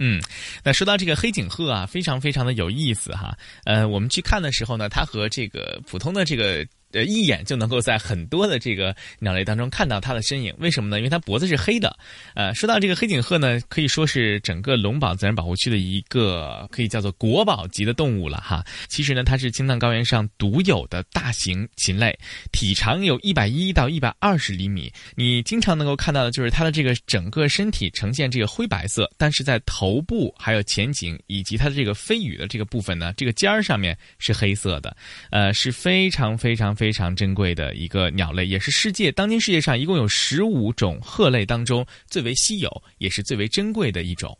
[0.00, 0.20] 嗯，
[0.64, 3.38] 那说到这个黑颈鹤啊，非常非常的有意思哈。
[3.64, 6.66] 呃，我们去看的时候呢，它和这个普通的这个。
[6.92, 10.98] 呃，一眼就能够在很多的这个鸟类当中看到它的身影，为什么呢？
[10.98, 11.96] 因为它脖子是黑的。
[12.34, 18.64] 呃，说到这个黑颈鹤呢，可以说是整个龙宝自然保护区的一个可以叫做国宝级的动物了哈。
[18.88, 22.18] 其实呢，它是青藏高原上独有的大型禽类，
[22.50, 24.92] 体长有一百一到一百二十厘米。
[25.14, 34.96] 你经常能够看到的就是它的这个整个身体呈现这个灰白色，但是在头部、还有前颈以及它的这个飞羽的这个部分呢，这个尖儿上面是黑色的，
[35.30, 36.74] 呃，是非常非常。
[36.80, 44.34] 非常珍贵的一个鸟类，也是世界当今世界上一共有十五种鹤类当中最为稀有，也是最为珍贵的一种。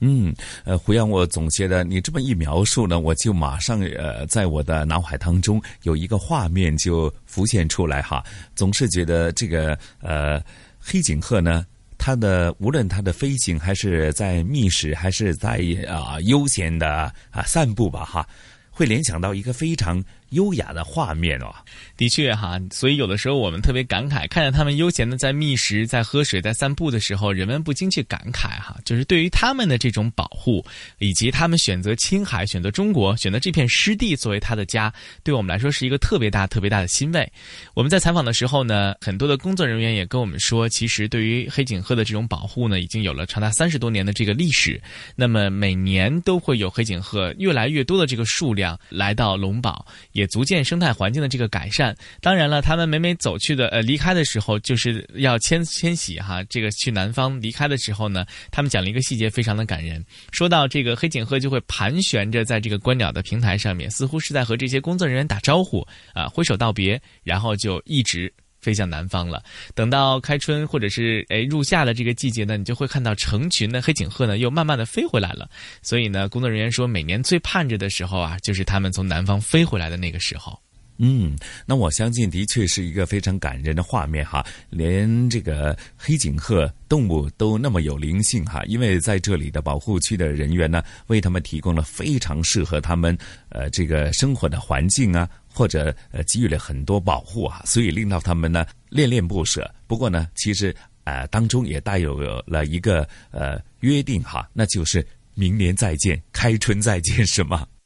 [0.00, 8.24] 嗯，呃，胡杨，我总结的你这么一描述呢，我就马上呃，在我的脑海当中有一个画面就浮现出来哈。
[8.54, 10.42] 总是觉得这个呃
[10.78, 11.66] 黑颈鹤呢，
[11.98, 18.26] 它的无论它的飞行还是在觅食，还是在啊悠闲的啊散步吧哈，
[18.70, 20.02] 会联想到一个非常。
[20.32, 21.54] 优雅的画面哦，
[21.96, 30.64] 的确哈，所以有的时候我们特别感慨，看着他们悠闲的在觅食、在喝水、在散步的时候，人们不禁去感慨哈，就是对于他们的这种保护，
[30.98, 34.92] 以及他们选择青海、选择中国、选择这片湿地作为他的家，
[35.22, 37.30] 对我们来说是一个特别大、特别大的欣慰。
[37.74, 44.80] 我们在采访的时候呢，很多的工作人员也跟我们说，其实对于黑颈鹤的这种保护呢，已经有了长达三十多年的这个历史。
[45.14, 49.86] 那么每年都会有黑颈鹤越来越多的这个数量来到龙宝。
[50.22, 56.44] 也逐渐生态环境的这个改善，当然了，他们每每走去的呃离开的时候，就是要迁迁徙哈。
[56.44, 60.04] 这个去南方离开的时候呢，他们讲了一个细节，非常的感人。
[60.30, 68.32] 说到这个黑颈鹤就会盘旋着在这个观鸟的平台上面，似乎是在和这些工作人员打招呼啊，挥手道别，然后就一直。
[68.62, 69.42] 飞向南方了。
[69.74, 75.50] 等到开春或者是诶入夏的这个季节呢，你就会看到成群的黑颈鹤呢又慢慢的飞回来了。
[75.82, 80.58] 所以呢，工作人员说，每年最盼着的时候啊，就是他们从南方飞回来的那个时候。
[80.98, 84.44] 嗯，那我相信的确是一个非常感人的画面哈。
[84.70, 93.16] 连这个黑颈鹤动物都那么有灵性哈，因为在这里的保护区的人员呢，为他们提供了非常适合他们
[93.48, 95.28] 呃这个生活的环境啊。
[95.52, 99.70] 或者呃给予了很多保护啊，所以令到他们呢恋恋不舍。
[99.86, 107.66] 不过呢，其实呃当中也带有了一个呃约定哈，那就是明年再见，开春再见，是吗？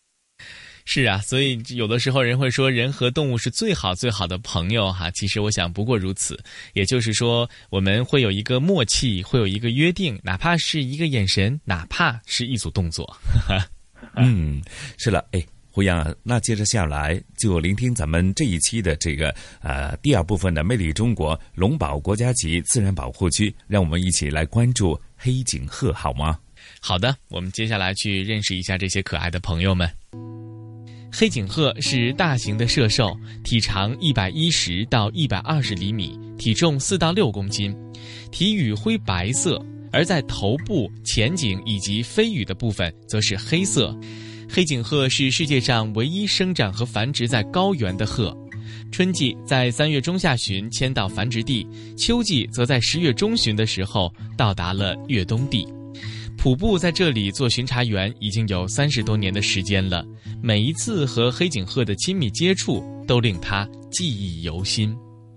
[0.89, 5.11] 是啊，所以有的时候人会说人和动物是最好最好的朋友哈。
[5.11, 6.39] 其实我想不过如此，
[6.75, 13.17] 也就是说我们会有一个默契，会有一个约定，哪怕是一个眼神，哪怕是一组动作。
[14.15, 14.63] 嗯，
[14.97, 15.45] 是了，哎。
[15.77, 19.29] 胡杨，那接着下来就聆听咱们这一期的这个
[19.61, 26.39] 呃第二部分的《魅力中国龙宝国家级自然保护区》，让我们一起来关注黑颈鹤，好吗？
[26.81, 29.87] 好的，我们接下来去认识一下这些可爱的朋友们。
[31.13, 37.77] 黑颈鹤是大型的射兽，体长一百一十到一百二十厘米，体重四到六公斤，
[38.33, 39.63] 体羽灰白色，
[39.93, 43.95] 而在头部、前颈以及飞羽的部分则是黑色。
[44.49, 48.35] 黑颈鹤是世界上唯一生长和繁殖在高原的鹤，
[48.91, 55.67] 春季在三月中下旬迁到繁殖地，秋季则在十月中旬的时候到达了越冬地。
[56.39, 60.05] 普布在这里做巡查员已经有三十多年的时间了，
[60.43, 64.97] 每一次和黑颈鹤的亲密接触都令他记忆犹新。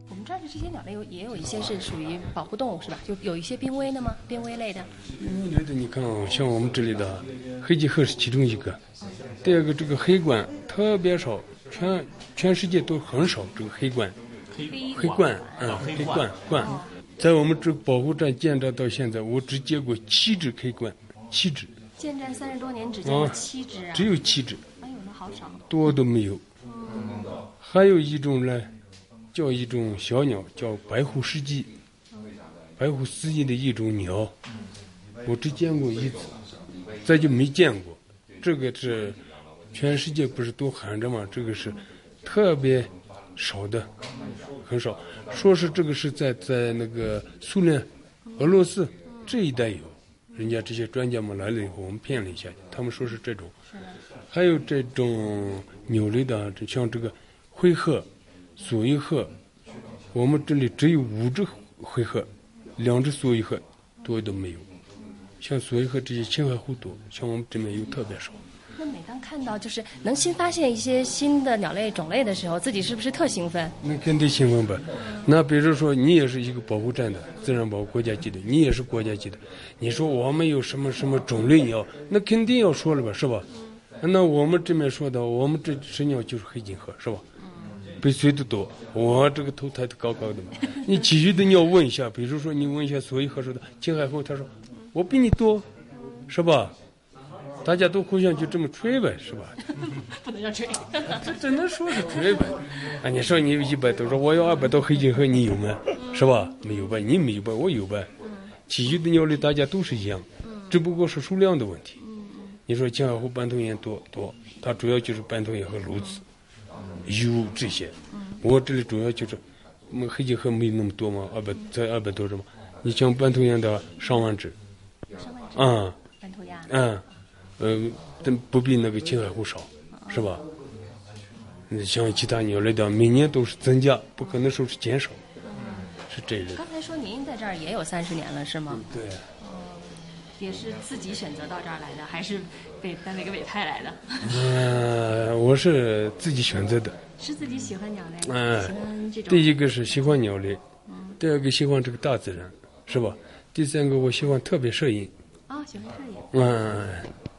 [0.10, 2.98] 我们这些鸟类有也有一些是属于保护动物是吧？
[3.08, 4.16] 就有一些濒危的吗？
[4.28, 4.86] 濒危类的？
[5.20, 7.24] 濒危类的，你看啊，像我们这里的
[7.62, 8.78] 黑颈鹤是其中一个。
[9.44, 11.40] 第二个，这个黑冠特别少，
[11.72, 14.12] 全全世界都很少这个黑冠。
[14.56, 16.68] 黑黑冠，嗯，黑冠冠，
[17.18, 20.94] 在我们这保护站建站到现在，我只见过七只黑冠，
[21.32, 21.66] 七只。
[21.98, 23.94] 建站三十多年，只见过七只啊？
[23.94, 24.56] 只有七只。
[24.82, 25.50] 哎呦，那好少。
[25.68, 26.40] 多都没有。
[26.66, 27.24] 嗯。
[27.60, 28.62] 还有一种呢。
[29.32, 31.64] 叫一种小鸟，叫白虎司机，
[32.78, 34.30] 白虎司机的一种鸟，
[35.28, 36.18] 我只见过一次，
[37.06, 37.98] 再就没见过。
[38.42, 39.14] 这个是
[39.74, 41.28] 全世界不是都喊着吗？
[41.32, 41.74] 这个是
[42.24, 42.86] 特别
[43.36, 43.88] 少的，
[44.66, 45.00] 很少。
[45.32, 47.86] 说是这个是在在那个苏联、
[48.40, 48.88] 俄罗斯
[49.26, 49.78] 这一带有，
[50.36, 53.50] 人家这些专家们来了以后，我们骗了一下，他们说是这种。
[54.30, 57.14] 还有这种鸟类的，像这个
[57.50, 58.04] 灰鹤。
[58.62, 59.26] 所以鹤，
[60.12, 61.48] 我们这里只有五只
[61.82, 62.28] 灰鹤，
[62.76, 63.58] 两只索伊鹤
[64.04, 64.60] 多的没有，
[65.40, 68.32] 像索伊河这些青海湖多，像我们这边又特别少。
[68.78, 73.70] 那每当看到就是能新发现一些新的鸟类种类的时候，自己是不是特兴奋？
[73.84, 74.82] 那肯定兴奋吧？
[75.26, 79.38] 那比如说你也是一个保护站的自然保护国家级的，你也是国家级的，
[79.80, 83.44] 你说我们有什么什么种类鸟，那肯定要说了吧，是吧？
[84.02, 87.18] 那我们这边说的，我们这只鸟就是黑颈鹤，是吧？
[88.02, 90.52] 比谁都多，我这个头抬得高高的嘛。
[90.88, 94.46] 你其余的你要问一下，比如说你问一下索伊河说的青海湖，他说
[95.00, 95.64] 我比你多，
[96.28, 96.70] 是吧？
[97.64, 99.56] 大家都互相就这么吹呗，是吧？
[100.26, 100.68] 不能叫吹。
[101.24, 102.46] 这只能说是吹呗。
[103.02, 105.80] 啊，你说你有一百多，说我要二百多黑金鹤，你有吗？
[106.14, 106.54] 是吧？
[106.64, 108.06] 没有吧，你没有吧，我有呗。
[108.68, 110.22] 其余的鸟类大家都是一样，
[110.70, 111.98] 只不过是数量的问题。
[112.66, 115.98] 你说青海湖斑头雁多多，它主要就是斑头雁和鸬
[117.08, 117.90] 鹚，有这些。
[118.42, 119.38] 我这里主要就是，
[119.92, 122.42] 我们黑金鹤没那么多嘛，二百才二百多只嘛。
[122.82, 124.54] 你像斑头雁的上万只
[125.58, 125.94] 嗯。
[126.70, 127.02] 嗯，
[127.60, 127.92] 呃，
[128.24, 129.62] 但不比那个青海湖少，
[130.10, 130.40] 是吧？
[131.70, 135.10] 你像其他鸟类的，每年都是增加，不可能说是减少，
[136.14, 136.56] 是这一类的。
[136.56, 138.80] 刚才说您在这儿也有三十年了，是吗？
[138.94, 139.04] 对，
[140.40, 142.40] 也是自己选择到这儿来的，还是
[142.82, 143.94] 被单位给委派来的？
[144.36, 146.92] 嗯、我是自己选择的。
[147.20, 149.30] 是自己喜欢鸟类，嗯喜欢这种。
[149.30, 150.58] 第一个是喜欢鸟类，
[151.20, 152.50] 第二个喜欢这个大自然，
[152.86, 153.16] 是吧？
[153.54, 155.10] 第三个我希望特别摄影，
[155.48, 156.88] 哦，喜欢摄影，嗯，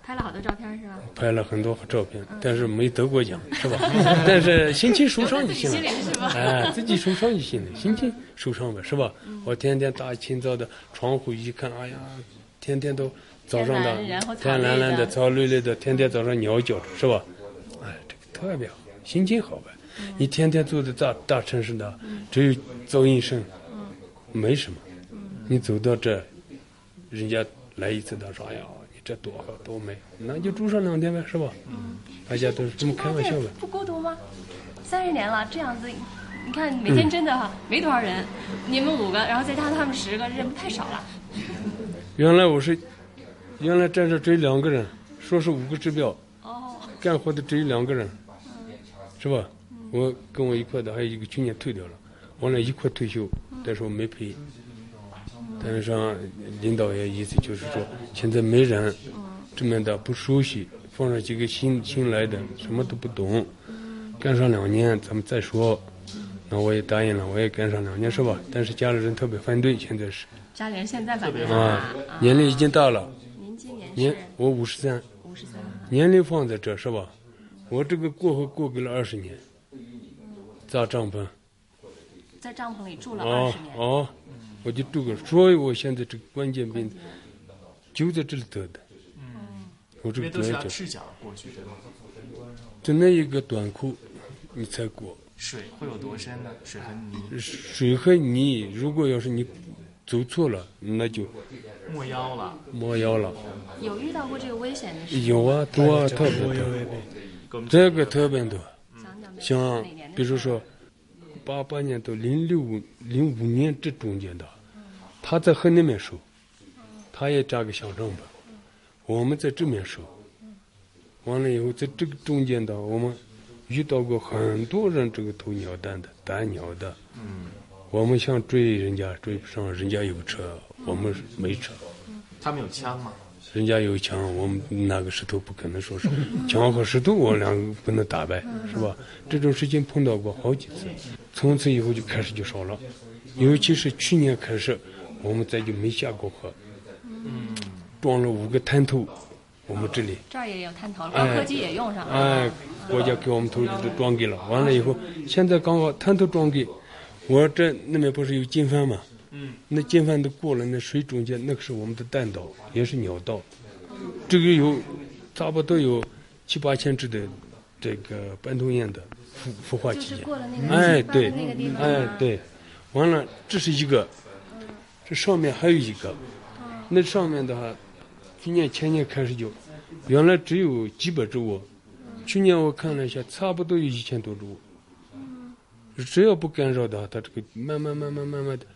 [0.03, 0.99] 拍了好多照片是吧？
[1.15, 3.79] 拍了很多照片，但是没得过奖，是吧？
[4.27, 6.29] 但是心情舒畅就行了。
[6.35, 9.13] 哎，自己舒畅就行了，心情舒畅呗，是吧？
[9.45, 11.97] 我天天大清早的窗户一看，哎呀，
[12.61, 13.11] 天天都
[13.47, 13.97] 早上的
[14.37, 17.25] 天蓝蓝蓝的、草绿绿的，天天早上鸟叫着，是吧？
[17.83, 19.71] 哎，这个特别好，心情好呗。
[20.19, 21.99] 你天天住在大大城市的，
[22.31, 23.43] 只有噪音声，
[24.33, 24.79] 没什么。
[25.53, 26.25] 你走到这，
[27.11, 27.45] 人家
[27.75, 28.61] 来一次，他说：“哎呀，
[28.95, 31.51] 你这多好多美，那就住上两天呗，是吧？”
[32.31, 33.49] 大家都是这么开玩笑呗。
[33.59, 34.17] 不孤独吗？
[34.85, 35.89] 三十年了，这样子，
[36.47, 38.25] 你看每天真的哈、没多少人，
[38.69, 41.03] 你们五个，然后再加上他们十个，人太少了。
[42.17, 42.79] 原来我是，
[43.59, 44.87] 原来站这只有两个人，
[45.19, 48.09] 说是五个指标，哦，干活的只有两个人，
[49.19, 49.49] 是吧？
[49.91, 51.91] 我跟我一块的还有一个去年退掉了，
[52.39, 53.29] 完了一块退休，
[53.65, 54.33] 但是我没赔。
[55.63, 56.17] 但是上
[56.61, 58.95] 领导也意思就是说，现在没人，
[59.55, 63.45] 这么的不熟悉，放上几个新新来的，什么都不懂，
[64.19, 65.81] 干上两年咱们再说。
[66.49, 68.41] 那我也答应了，我也干上两年是吧？
[68.51, 73.09] 但是家里人特别反对，现在是家里人现在反对啊，年龄已经大了，
[73.39, 75.01] 您今年我五十三。
[75.23, 77.09] 五十三，年龄放在这是吧？
[77.69, 79.33] 我这个过后过给了二十年，
[80.67, 81.25] 扎帐篷，
[82.41, 83.77] 在帐篷里住了二哦十年。
[83.77, 84.09] 哦，
[84.63, 86.91] 我就住个，所以我现在这个关键病
[87.95, 88.81] 就在这里得的。
[89.17, 89.65] 嗯
[90.03, 91.73] 我这个主要就赤脚过去的吗？
[92.83, 93.95] 就那一个短裤，
[94.55, 95.17] 你才过。
[95.37, 96.51] 水会有多深呢？
[96.65, 99.47] 水和泥水和泥，如果要是你
[100.07, 101.27] 走错了，那就
[101.93, 102.59] 没腰了。
[102.73, 103.33] 没腰了。
[103.81, 105.21] 有遇到过这个危险的事？
[105.21, 106.39] 有啊，多啊，特别
[107.51, 108.59] 多，这个特别多。
[109.41, 109.83] 像
[110.15, 110.61] 比如说，
[111.45, 114.47] 八八年到零六零五年这中间的，
[115.23, 116.19] 他在河那边收，
[117.13, 118.13] 他也扎个小帐篷，
[119.07, 120.01] 我们在这面收。
[121.25, 123.15] 完了以后，在这个中间的，我们
[123.69, 126.97] 遇到过很多人这个偷鸟蛋的、打鸟的。
[127.15, 127.47] 嗯。
[127.91, 131.73] 我们想追人家，追不上，人家有车，我们没车。
[132.41, 133.13] 他们有枪吗？
[133.53, 136.09] 人家有枪，我们拿个石头不可能说是
[136.49, 138.41] 枪和石头，我两个不能打败，
[138.71, 138.97] 是吧？
[139.29, 140.87] 这种事情碰到过好几次，
[141.35, 142.79] 从此以后就开始就少了，
[143.37, 144.79] 尤其是去年开始，
[145.21, 146.53] 我们再就没下过河，
[147.09, 147.49] 嗯
[148.01, 149.05] 装了五个探头，
[149.67, 152.13] 我们这里，这儿也有探头高科技也用上了。
[152.15, 152.51] 哎，
[152.89, 154.95] 国家给我们投资都装给了，完了以后，
[155.27, 156.65] 现在刚好探头装给，
[157.27, 159.01] 我这那边不是有金帆嘛？
[159.33, 163.41] 嗯，那金帆都过了，那水中间那个是我们的弹道，也是鸟道，
[164.29, 164.77] 这个有
[165.35, 166.05] 差不多有
[166.47, 167.21] 七八千只的
[167.81, 169.01] 这个斑头雁的
[169.71, 170.11] 孵孵化期间。
[170.11, 171.33] 就是过了那个哎，对
[171.79, 172.41] 哎对，
[172.93, 174.07] 完了，这是一个，
[175.09, 176.15] 这上面还有一个，
[176.89, 177.75] 那上面的话，
[178.43, 179.51] 今年前年开始就，
[180.09, 181.63] 原来只有几百只窝，
[182.27, 184.57] 去年我看了一下，差不多有一千多只窝。
[186.05, 188.67] 只要不干扰的话，它这个慢慢慢慢慢慢的，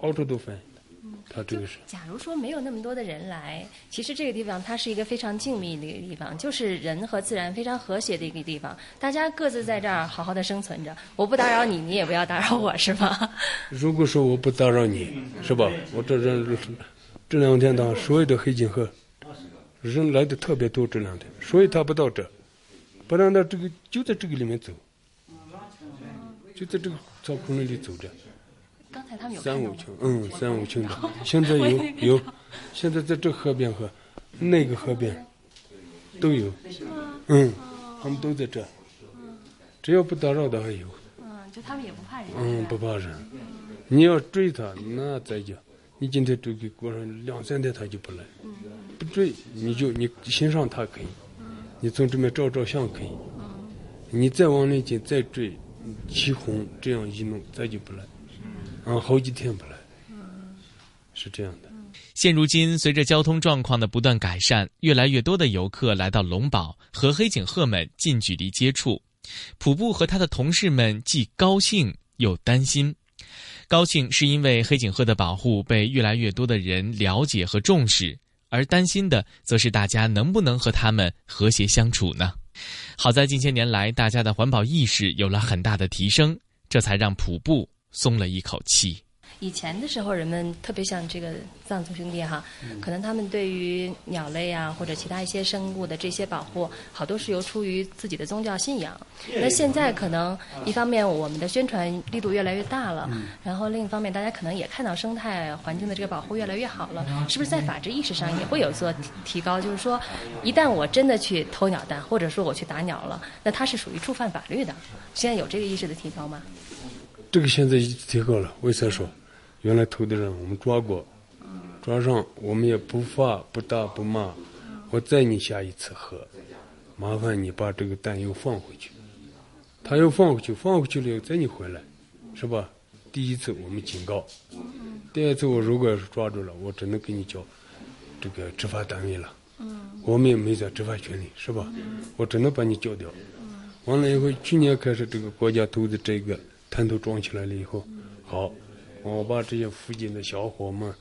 [0.00, 0.82] 到处都繁衍的。
[1.30, 1.78] 他这个是。
[1.86, 8.76] 假如说没有那么多的人来，其实这个地方它是一个非常静谧的一个地方，就是人和自然非常和谐的一个地方。
[8.98, 13.30] 大家各自在这儿好好的生存着， 我不打扰你，你也不要打扰我，是吧？
[13.68, 15.70] 如果说我不打扰你，是吧？
[15.92, 16.56] 我这人
[17.28, 18.88] 这两天呢，所有的黑颈鹤
[19.82, 22.26] 人来的特别多，这两天，所以他不到这，
[23.06, 24.72] 不然他这个就在这个里面走，
[26.54, 28.08] 就在这个草丛里走着。
[28.90, 30.90] 刚才他们有三五群，嗯，三五群的，
[31.24, 31.84] 现在有
[32.16, 32.20] 有，
[32.72, 33.88] 现在在这河边和
[34.38, 35.26] 那个河边
[36.20, 36.50] 都有，
[37.26, 37.52] 嗯，
[38.02, 38.64] 他们都在这，
[39.82, 40.86] 只要不打扰的还有，
[41.20, 43.14] 嗯，就他们也不怕人，嗯，不怕人，
[43.88, 45.56] 你要追他，那再讲，
[45.98, 48.24] 你今天追给过上两三天他就不来，
[48.98, 51.06] 不追你就你欣赏他可以，
[51.80, 53.10] 你从这边照照相可以，
[54.10, 55.52] 你再往里进再追，
[56.08, 58.02] 起哄这样一弄，再就不来。
[58.86, 59.76] 嗯，好几天不来，
[60.10, 60.56] 嗯
[61.14, 61.68] 是这样的。
[62.14, 69.00] 现如今，随着交通状况的不断改善，越来越多的游客来到龙宝，和黑颈鹤们近距离接触。
[69.58, 72.94] 普布和他的同事们既高兴又担心。
[73.68, 78.18] 高兴是因为黑颈鹤的保护被越来越多的人了解和重视，
[78.48, 82.32] 而担心的则是大家能不能和他们和谐相处呢？
[82.96, 86.36] 好在近些年来，大家的环保意识有了很大的提升，
[86.68, 87.68] 这才让普布。
[87.90, 89.02] 松了一口气。
[89.40, 91.32] 以前的时候，人们特别像这个
[91.64, 92.42] 藏族兄弟哈，
[92.80, 99.00] 可能他们对于鸟类啊或者其他一些生物的这些保护，好多是由出于自己的宗教信仰。
[99.36, 103.08] 那现在可能一方面我们的宣传力度越来越大了，
[103.44, 108.92] 然后另一方面大家可能也看到生态环境的这个保护越来越好了，是不是在法治意识上也会有所
[109.24, 109.60] 提高？
[109.60, 110.00] 就是说，
[110.42, 114.74] 一旦我真的去偷鸟蛋，或者说我去打鸟了，那它是属于触犯法律的。
[115.14, 116.42] 现在有这个意识的提高吗？
[117.30, 118.54] 这个现在已经提高了。
[118.62, 119.08] 为啥说？
[119.62, 121.04] 原来偷的人我们抓过，
[121.82, 124.32] 抓上我们也不罚、不打、不骂。
[124.90, 126.24] 我载你下一次河，
[126.96, 128.92] 麻烦你把这个蛋又放回去。
[129.82, 131.82] 他又放回去，放回去了又载你回来，
[132.36, 132.70] 是吧？
[133.10, 134.24] 第一次我们警告，
[135.12, 137.44] 第二次我如果要是抓住了，我只能给你交
[138.20, 139.32] 这个执法单位了。
[140.04, 141.66] 我们也没在执法权利，是吧？
[142.16, 143.10] 我只能把你交掉。
[143.86, 146.38] 完了以后，去年开始这个国家投的这个。
[146.70, 147.84] 滩头装起来了以后，
[148.24, 148.52] 好，
[149.02, 150.92] 我把这些附近的小伙们，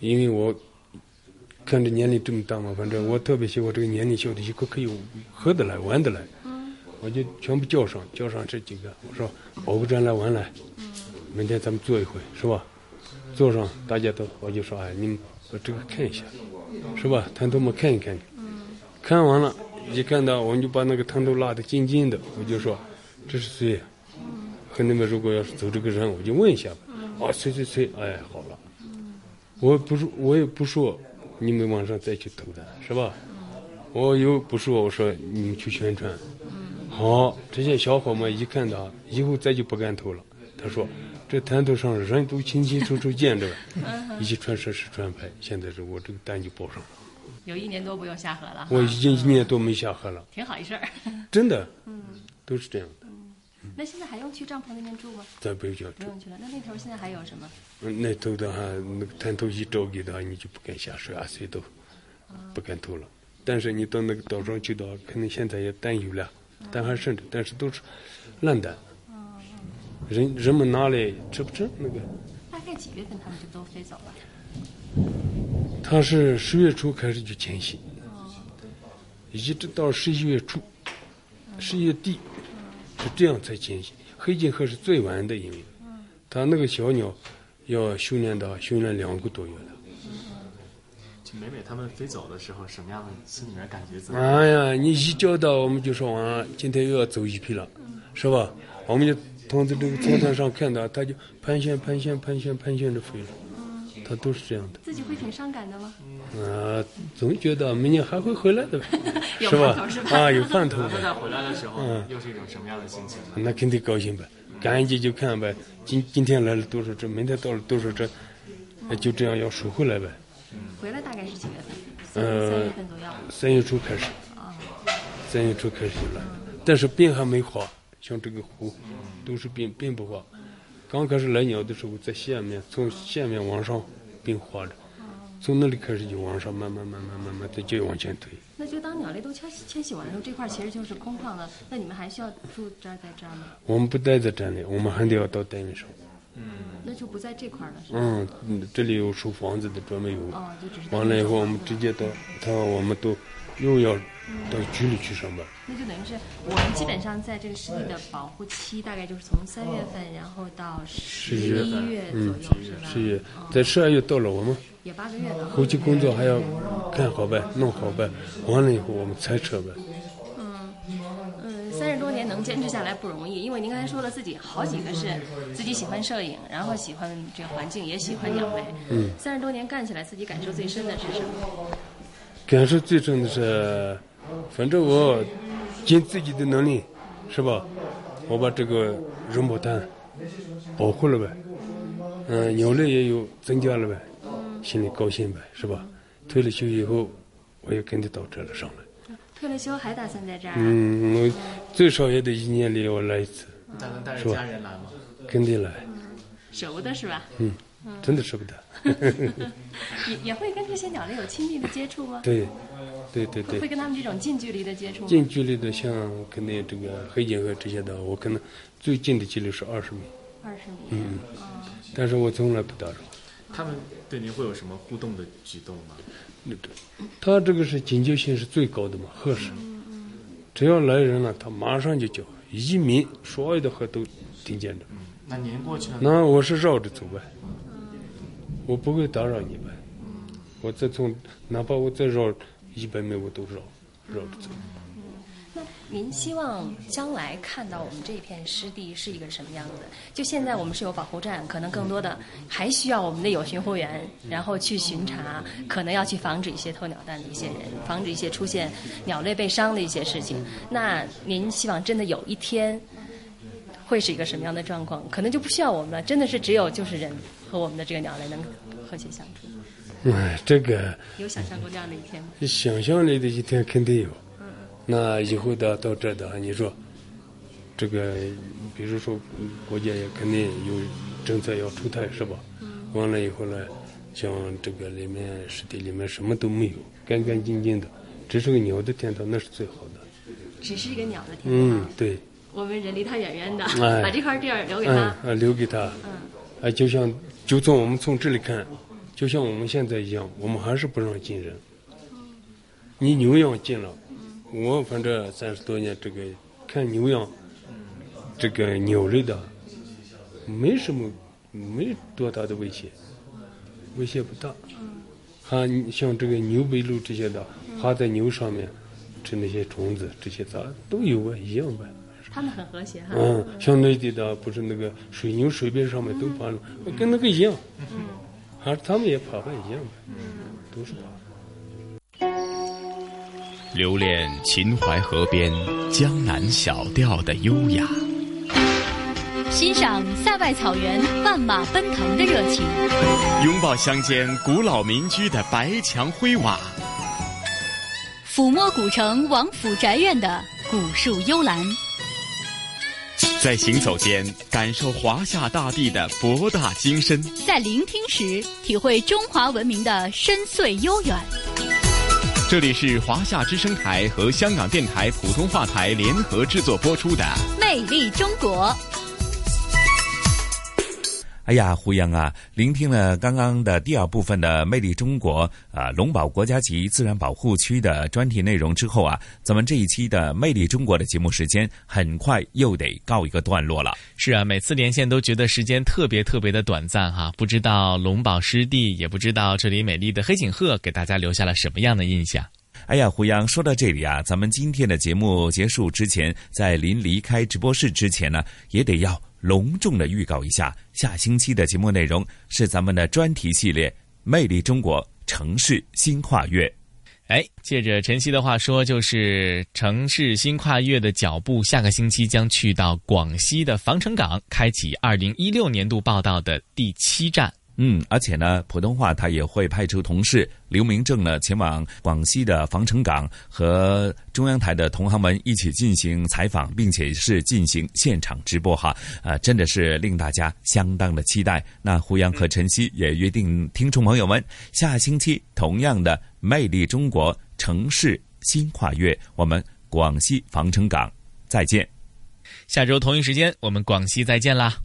[0.00, 0.54] 因为我
[1.64, 4.88] 看着年龄这么大嘛，反正我特别希望这个年龄小的，一个可以
[5.32, 6.20] 喝得来、玩得来，
[7.00, 9.30] 我就全部叫上，叫上这几个，我说
[9.64, 10.52] 保护站来玩来，
[11.34, 12.64] 明天咱们坐一回，是吧？
[13.34, 15.18] 坐上，大家都，我就说，哎，你们
[15.52, 16.24] 把这个看一下，
[16.96, 17.28] 是吧？
[17.34, 18.18] 滩头们看一看，
[19.02, 19.54] 看完了，
[19.92, 22.78] 一看到我就把那个滩头拉得紧紧的，我就说，
[23.28, 23.80] 这是谁？
[24.78, 26.76] 和你们如果要是走这个人，我就问一下吧。
[27.18, 28.56] 哦，催催催，哎，好了。
[29.58, 30.96] 我不说，我也不说，
[31.40, 33.12] 你们晚上再去投的，是吧？
[33.92, 36.08] 我又不说，我说你们去宣传。
[36.88, 40.22] 好，这些小伙们一看到，以后再就不敢投了。
[40.56, 40.86] 他说，
[41.28, 43.56] 这滩头上人都清清楚楚见着了，
[44.20, 45.28] 一起传设施传牌。
[45.40, 46.86] 现在是我这个单就报上了。
[47.46, 48.68] 有一年多不用下河了。
[48.70, 50.24] 我已经一年多没下河了。
[50.30, 50.88] 挺好一事儿。
[51.32, 51.68] 真的。
[51.84, 52.00] 嗯。
[52.46, 52.88] 都是这样。
[53.76, 55.26] 那现在还用去帐篷那边住吗？
[55.40, 55.90] 再不用去了。
[55.92, 56.38] 不用去了。
[56.40, 57.50] 那那头现在还有什么？
[57.80, 58.58] 那头的话，
[58.98, 61.60] 那个滩头一着急的话，你就不敢下水啊，谁都
[62.54, 63.06] 不敢偷了。
[63.44, 66.30] 但是你到那个岛上去的话，可能现在也担忧了，
[66.70, 67.80] 但还剩着，但是都是
[68.40, 68.76] 烂蛋。
[70.08, 72.00] 人人们拿来吃不吃那个？
[72.50, 74.14] 大概几月份他们就都飞走了？
[75.82, 77.78] 他是十月初开始就迁徙，
[79.32, 80.60] 一直到十一月初，
[81.58, 82.18] 十一月底。
[82.98, 83.92] 是这样才迁徙。
[84.16, 85.62] 黑颈鹤是最晚的，一名，
[86.28, 87.14] 它那个小鸟
[87.66, 89.60] 要训练到训练两个多月了。
[91.24, 94.00] 就每每他们飞走的时候，什么样的心里面感觉？
[94.00, 94.18] 怎么？
[94.18, 97.68] 哎呀，你一叫到，我们就说完，今天又要走一批了，
[98.14, 98.50] 是吧？
[98.86, 99.14] 我们就
[99.48, 103.26] 从这个草滩上看到，它就盘旋、盘旋、盘旋、盘旋着飞了。
[104.08, 104.80] 它都是这样的。
[104.82, 105.92] 自己会挺伤感的吗？
[106.36, 106.82] 啊，
[107.14, 108.80] 总觉得明年还会回来的，
[109.38, 109.86] 是吧？
[110.10, 110.78] 啊，有盼头。
[110.90, 113.18] 那在回来的时候，嗯，又是一种什么样的心情？
[113.34, 114.24] 那肯定高兴呗，
[114.60, 115.54] 赶紧就看呗。
[115.84, 118.08] 今今天来了多少只，明天到了多少只，
[118.98, 120.06] 就这样要收回来呗。
[120.80, 121.54] 回来大概是几月
[122.14, 122.24] 份？
[122.24, 123.04] 呃，三月份左右。
[123.28, 124.06] 三月初开始。
[124.34, 124.56] 啊。
[125.28, 126.22] 三月初开始就来，
[126.64, 128.74] 但是冰还没化，像这个湖，
[129.26, 130.24] 都是冰冰不化。
[130.90, 133.84] 刚开始来鸟的时候，在下面，从下面往上。
[134.28, 134.72] 冰化着，
[135.40, 138.30] 从那里开始就往上慢慢慢慢慢慢的就往前推。
[138.58, 141.48] 那就当鸟类都迁迁徙完了，这块其实就是空旷了。
[141.70, 143.46] 那你们还需要住这儿在这儿吗？
[143.64, 145.88] 我们不待在这里，我们还得要到单元上。
[146.34, 146.42] 嗯，
[146.84, 147.98] 那就不在这块了，是吧？
[148.02, 150.20] 嗯，嗯这里有收房子的专门有。
[150.36, 152.04] 哦，就只是完了以后，我们直接到
[152.42, 153.16] 他，我们都
[153.60, 153.96] 又要
[154.50, 155.46] 到局里去上班。
[155.66, 156.14] 那就等于是
[156.46, 162.88] 我们基本上在这个湿地的保护期，大概就是从三月份，然后到十十一月左嗯右，是吧？
[162.92, 165.48] 十一月哦，在十二月到了，我们也八个月了。
[165.50, 166.40] 后期工作还要
[166.92, 168.08] 看好呗，弄好呗。
[168.46, 169.70] 完了以后，我们拆车呗。
[171.44, 175.06] 嗯，三十多年能坚持下来不容易，因为您刚才说了自己好几个是
[175.54, 178.64] 自己喜欢摄影，然后喜欢这个环境，也喜欢鸟类。
[178.88, 181.28] 嗯，三十多年干起来，自己感受最深的是什么？
[182.46, 183.98] 感受最深的是，
[184.50, 185.24] 反正我
[185.84, 186.82] 尽自己的能力，
[187.30, 187.64] 是吧？
[188.28, 188.94] 我把这个
[189.30, 189.88] 绒毛丹
[190.76, 191.36] 保护了呗，
[192.28, 193.98] 嗯，鸟类也有增加了呗，
[194.62, 195.86] 心里高兴呗，是吧？
[196.28, 197.10] 退了休以后，
[197.62, 199.16] 我也跟着到这了上来。
[199.38, 200.54] 退了休还打算在这儿啊？
[200.58, 201.32] 嗯，我
[201.72, 203.46] 最少也得一年里我来一次，
[203.78, 204.90] 打算带是吧人来吗？
[205.26, 205.72] 跟得来，
[206.52, 207.22] 舍不得是吧？
[207.38, 207.52] 嗯，
[208.02, 208.52] 真的舍不得。
[210.08, 212.20] 也也会跟这些鸟类有亲密的接触吗？
[212.24, 212.46] 对，
[213.12, 215.08] 对对对会，跟他们这种近距离的接触吗？
[215.08, 215.90] 近距离的像
[216.28, 218.40] 跟那这个黑颈鹤这些的，我可能
[218.80, 220.00] 最近的距离是二十米，
[220.42, 220.76] 二十米。
[220.90, 221.18] 嗯，
[221.94, 222.94] 但是我从来不打扰。
[223.52, 223.74] 他们
[224.10, 225.96] 对您会有什么互动的举动吗？
[226.44, 226.68] 那个，
[227.20, 229.50] 他这个是警觉性是最高的嘛，鹤是，
[230.54, 234.04] 只要来人了，他马上就叫，一鸣，所有的鹤都
[234.44, 234.84] 听见的。
[235.26, 237.20] 那您过去了，那我是绕着走呗，
[238.68, 239.74] 我不会打扰你们，
[240.60, 241.14] 我再从
[241.48, 242.30] 哪怕我再绕
[242.74, 243.56] 一百米，我都绕，
[244.06, 244.50] 绕着走。
[245.54, 249.72] 那您希望将来看到我们这片湿地是一个什么样子？
[250.12, 257.56] 就现在我们是有保护站，可能更多的还需要我们的有巡护员，然后去巡查，可能要去防止一些偷鸟蛋的一些人，
[257.86, 258.70] 防止一些出现
[259.06, 260.44] 鸟类被伤的一些事情。
[260.68, 262.78] 那您希望真的有一天
[263.88, 265.02] 会是一个什么样的状况？
[265.10, 267.10] 可能就不需要我们了，真的是只有就是人
[267.50, 268.38] 和我们的这个鸟类能
[268.86, 270.10] 和谐相处。
[270.12, 272.28] 哎，这个有想象过这样的一天吗？
[272.42, 274.08] 想象里的一天肯定有。
[274.40, 274.46] 嗯
[274.90, 276.72] 那以后的到这的，你说，
[277.76, 278.14] 这个，
[278.76, 280.74] 比如说嗯国家也肯定有
[281.24, 282.36] 政策要出台，是吧？
[282.60, 283.66] 嗯完了以后呢，
[284.14, 284.30] 像
[284.62, 286.72] 这个里面湿地里面什么都没有，
[287.04, 287.86] 干干净净的，
[288.28, 290.00] 只是个鸟的天堂，那是最好的。
[290.62, 292.18] 只是一个鸟的天堂嗯，，对，
[292.58, 295.30] 我们人离他远远的，哎把这块地儿留给嗯它。
[295.30, 295.92] 啊，留给他。
[296.60, 297.14] 啊，就像
[297.46, 298.66] 就从我们从这里看，
[299.14, 301.54] 就像我们现在一样，我们还是不让进人。
[302.98, 303.88] 你牛羊进了，
[304.52, 306.20] 我反正三十多年这个
[306.66, 307.30] 看牛羊，
[308.36, 309.40] 这个鸟类的，
[310.44, 311.08] 没什么，
[311.52, 312.88] 没多大的威胁，
[313.96, 314.52] 威胁不大。
[315.44, 317.46] 还像这个牛背鹿这些的，
[317.80, 318.68] 趴在牛上面
[319.22, 321.84] 吃那些虫子，这些咋都有啊，一样呗。
[322.38, 323.16] 它们很和谐哈。
[323.16, 326.56] 嗯，像内地的不是那个水牛水边上面都爬了，
[326.96, 327.52] 跟那个一样，
[328.60, 330.14] 还是他们也爬吧一样呗，
[330.72, 331.00] 都是爬。
[333.74, 335.52] 留恋秦淮河边
[335.90, 337.84] 江南小调的优雅，
[339.50, 342.64] 欣赏塞外草原万马奔腾的热情，
[343.44, 346.56] 拥抱乡间古老民居的白墙灰瓦，
[348.24, 351.60] 抚摸古城王府宅院的古树幽兰，
[353.40, 357.22] 在行走间感受华夏大地的博大精深。
[357.46, 361.16] 在聆听时体会中华文明的深邃悠远。
[362.50, 367.22] 这里是华夏之声台和香港电台普通话台联合制作播出的
[367.60, 368.76] 《魅力中国。
[371.48, 383.96] 哎呀，胡杨啊，聆听了刚刚的第二部分的《魅力中国》啊龙宝国家级自然保护区的专题内容之后啊，咱们这一期的《魅力中国》的节目时间很快又得告一个段落了。
[384.14, 392.44] 是啊，每次连线都觉得时间特别特别的短暂哈，不知道龙宝湿地，也不知道这里美丽的黑颈鹤给大家留下了什么样的印象。
[392.88, 403.88] 哎呀，胡杨，说到这里啊，咱们今天的节目结束之前，在临离开直播室之前呢，也得要隆重的预告一下，下星期的节目内容是咱们的专题系列
[404.24, 406.66] 《魅力中国城市新跨越》。
[407.28, 417.52] 哎，借着晨曦的话说，就是城市新跨越的脚步，下个星期将去到广西的防城港，开启二零一六年度报道的第七站。
[417.80, 431.64] 嗯，而且呢，普通话他也会派出同事刘明正呢前往广西的防城港，和中央台的同行们一起进行采访，并且是进行现场直播哈，啊、真的是令大家相当的期待。
[431.80, 441.08] 那胡杨和晨曦也约定听众朋友们，下星期同样的魅力中国城市新跨越，我们广西防城港
[441.46, 441.88] 再见。
[442.66, 444.76] 下周同一时间，我们广西再见啦！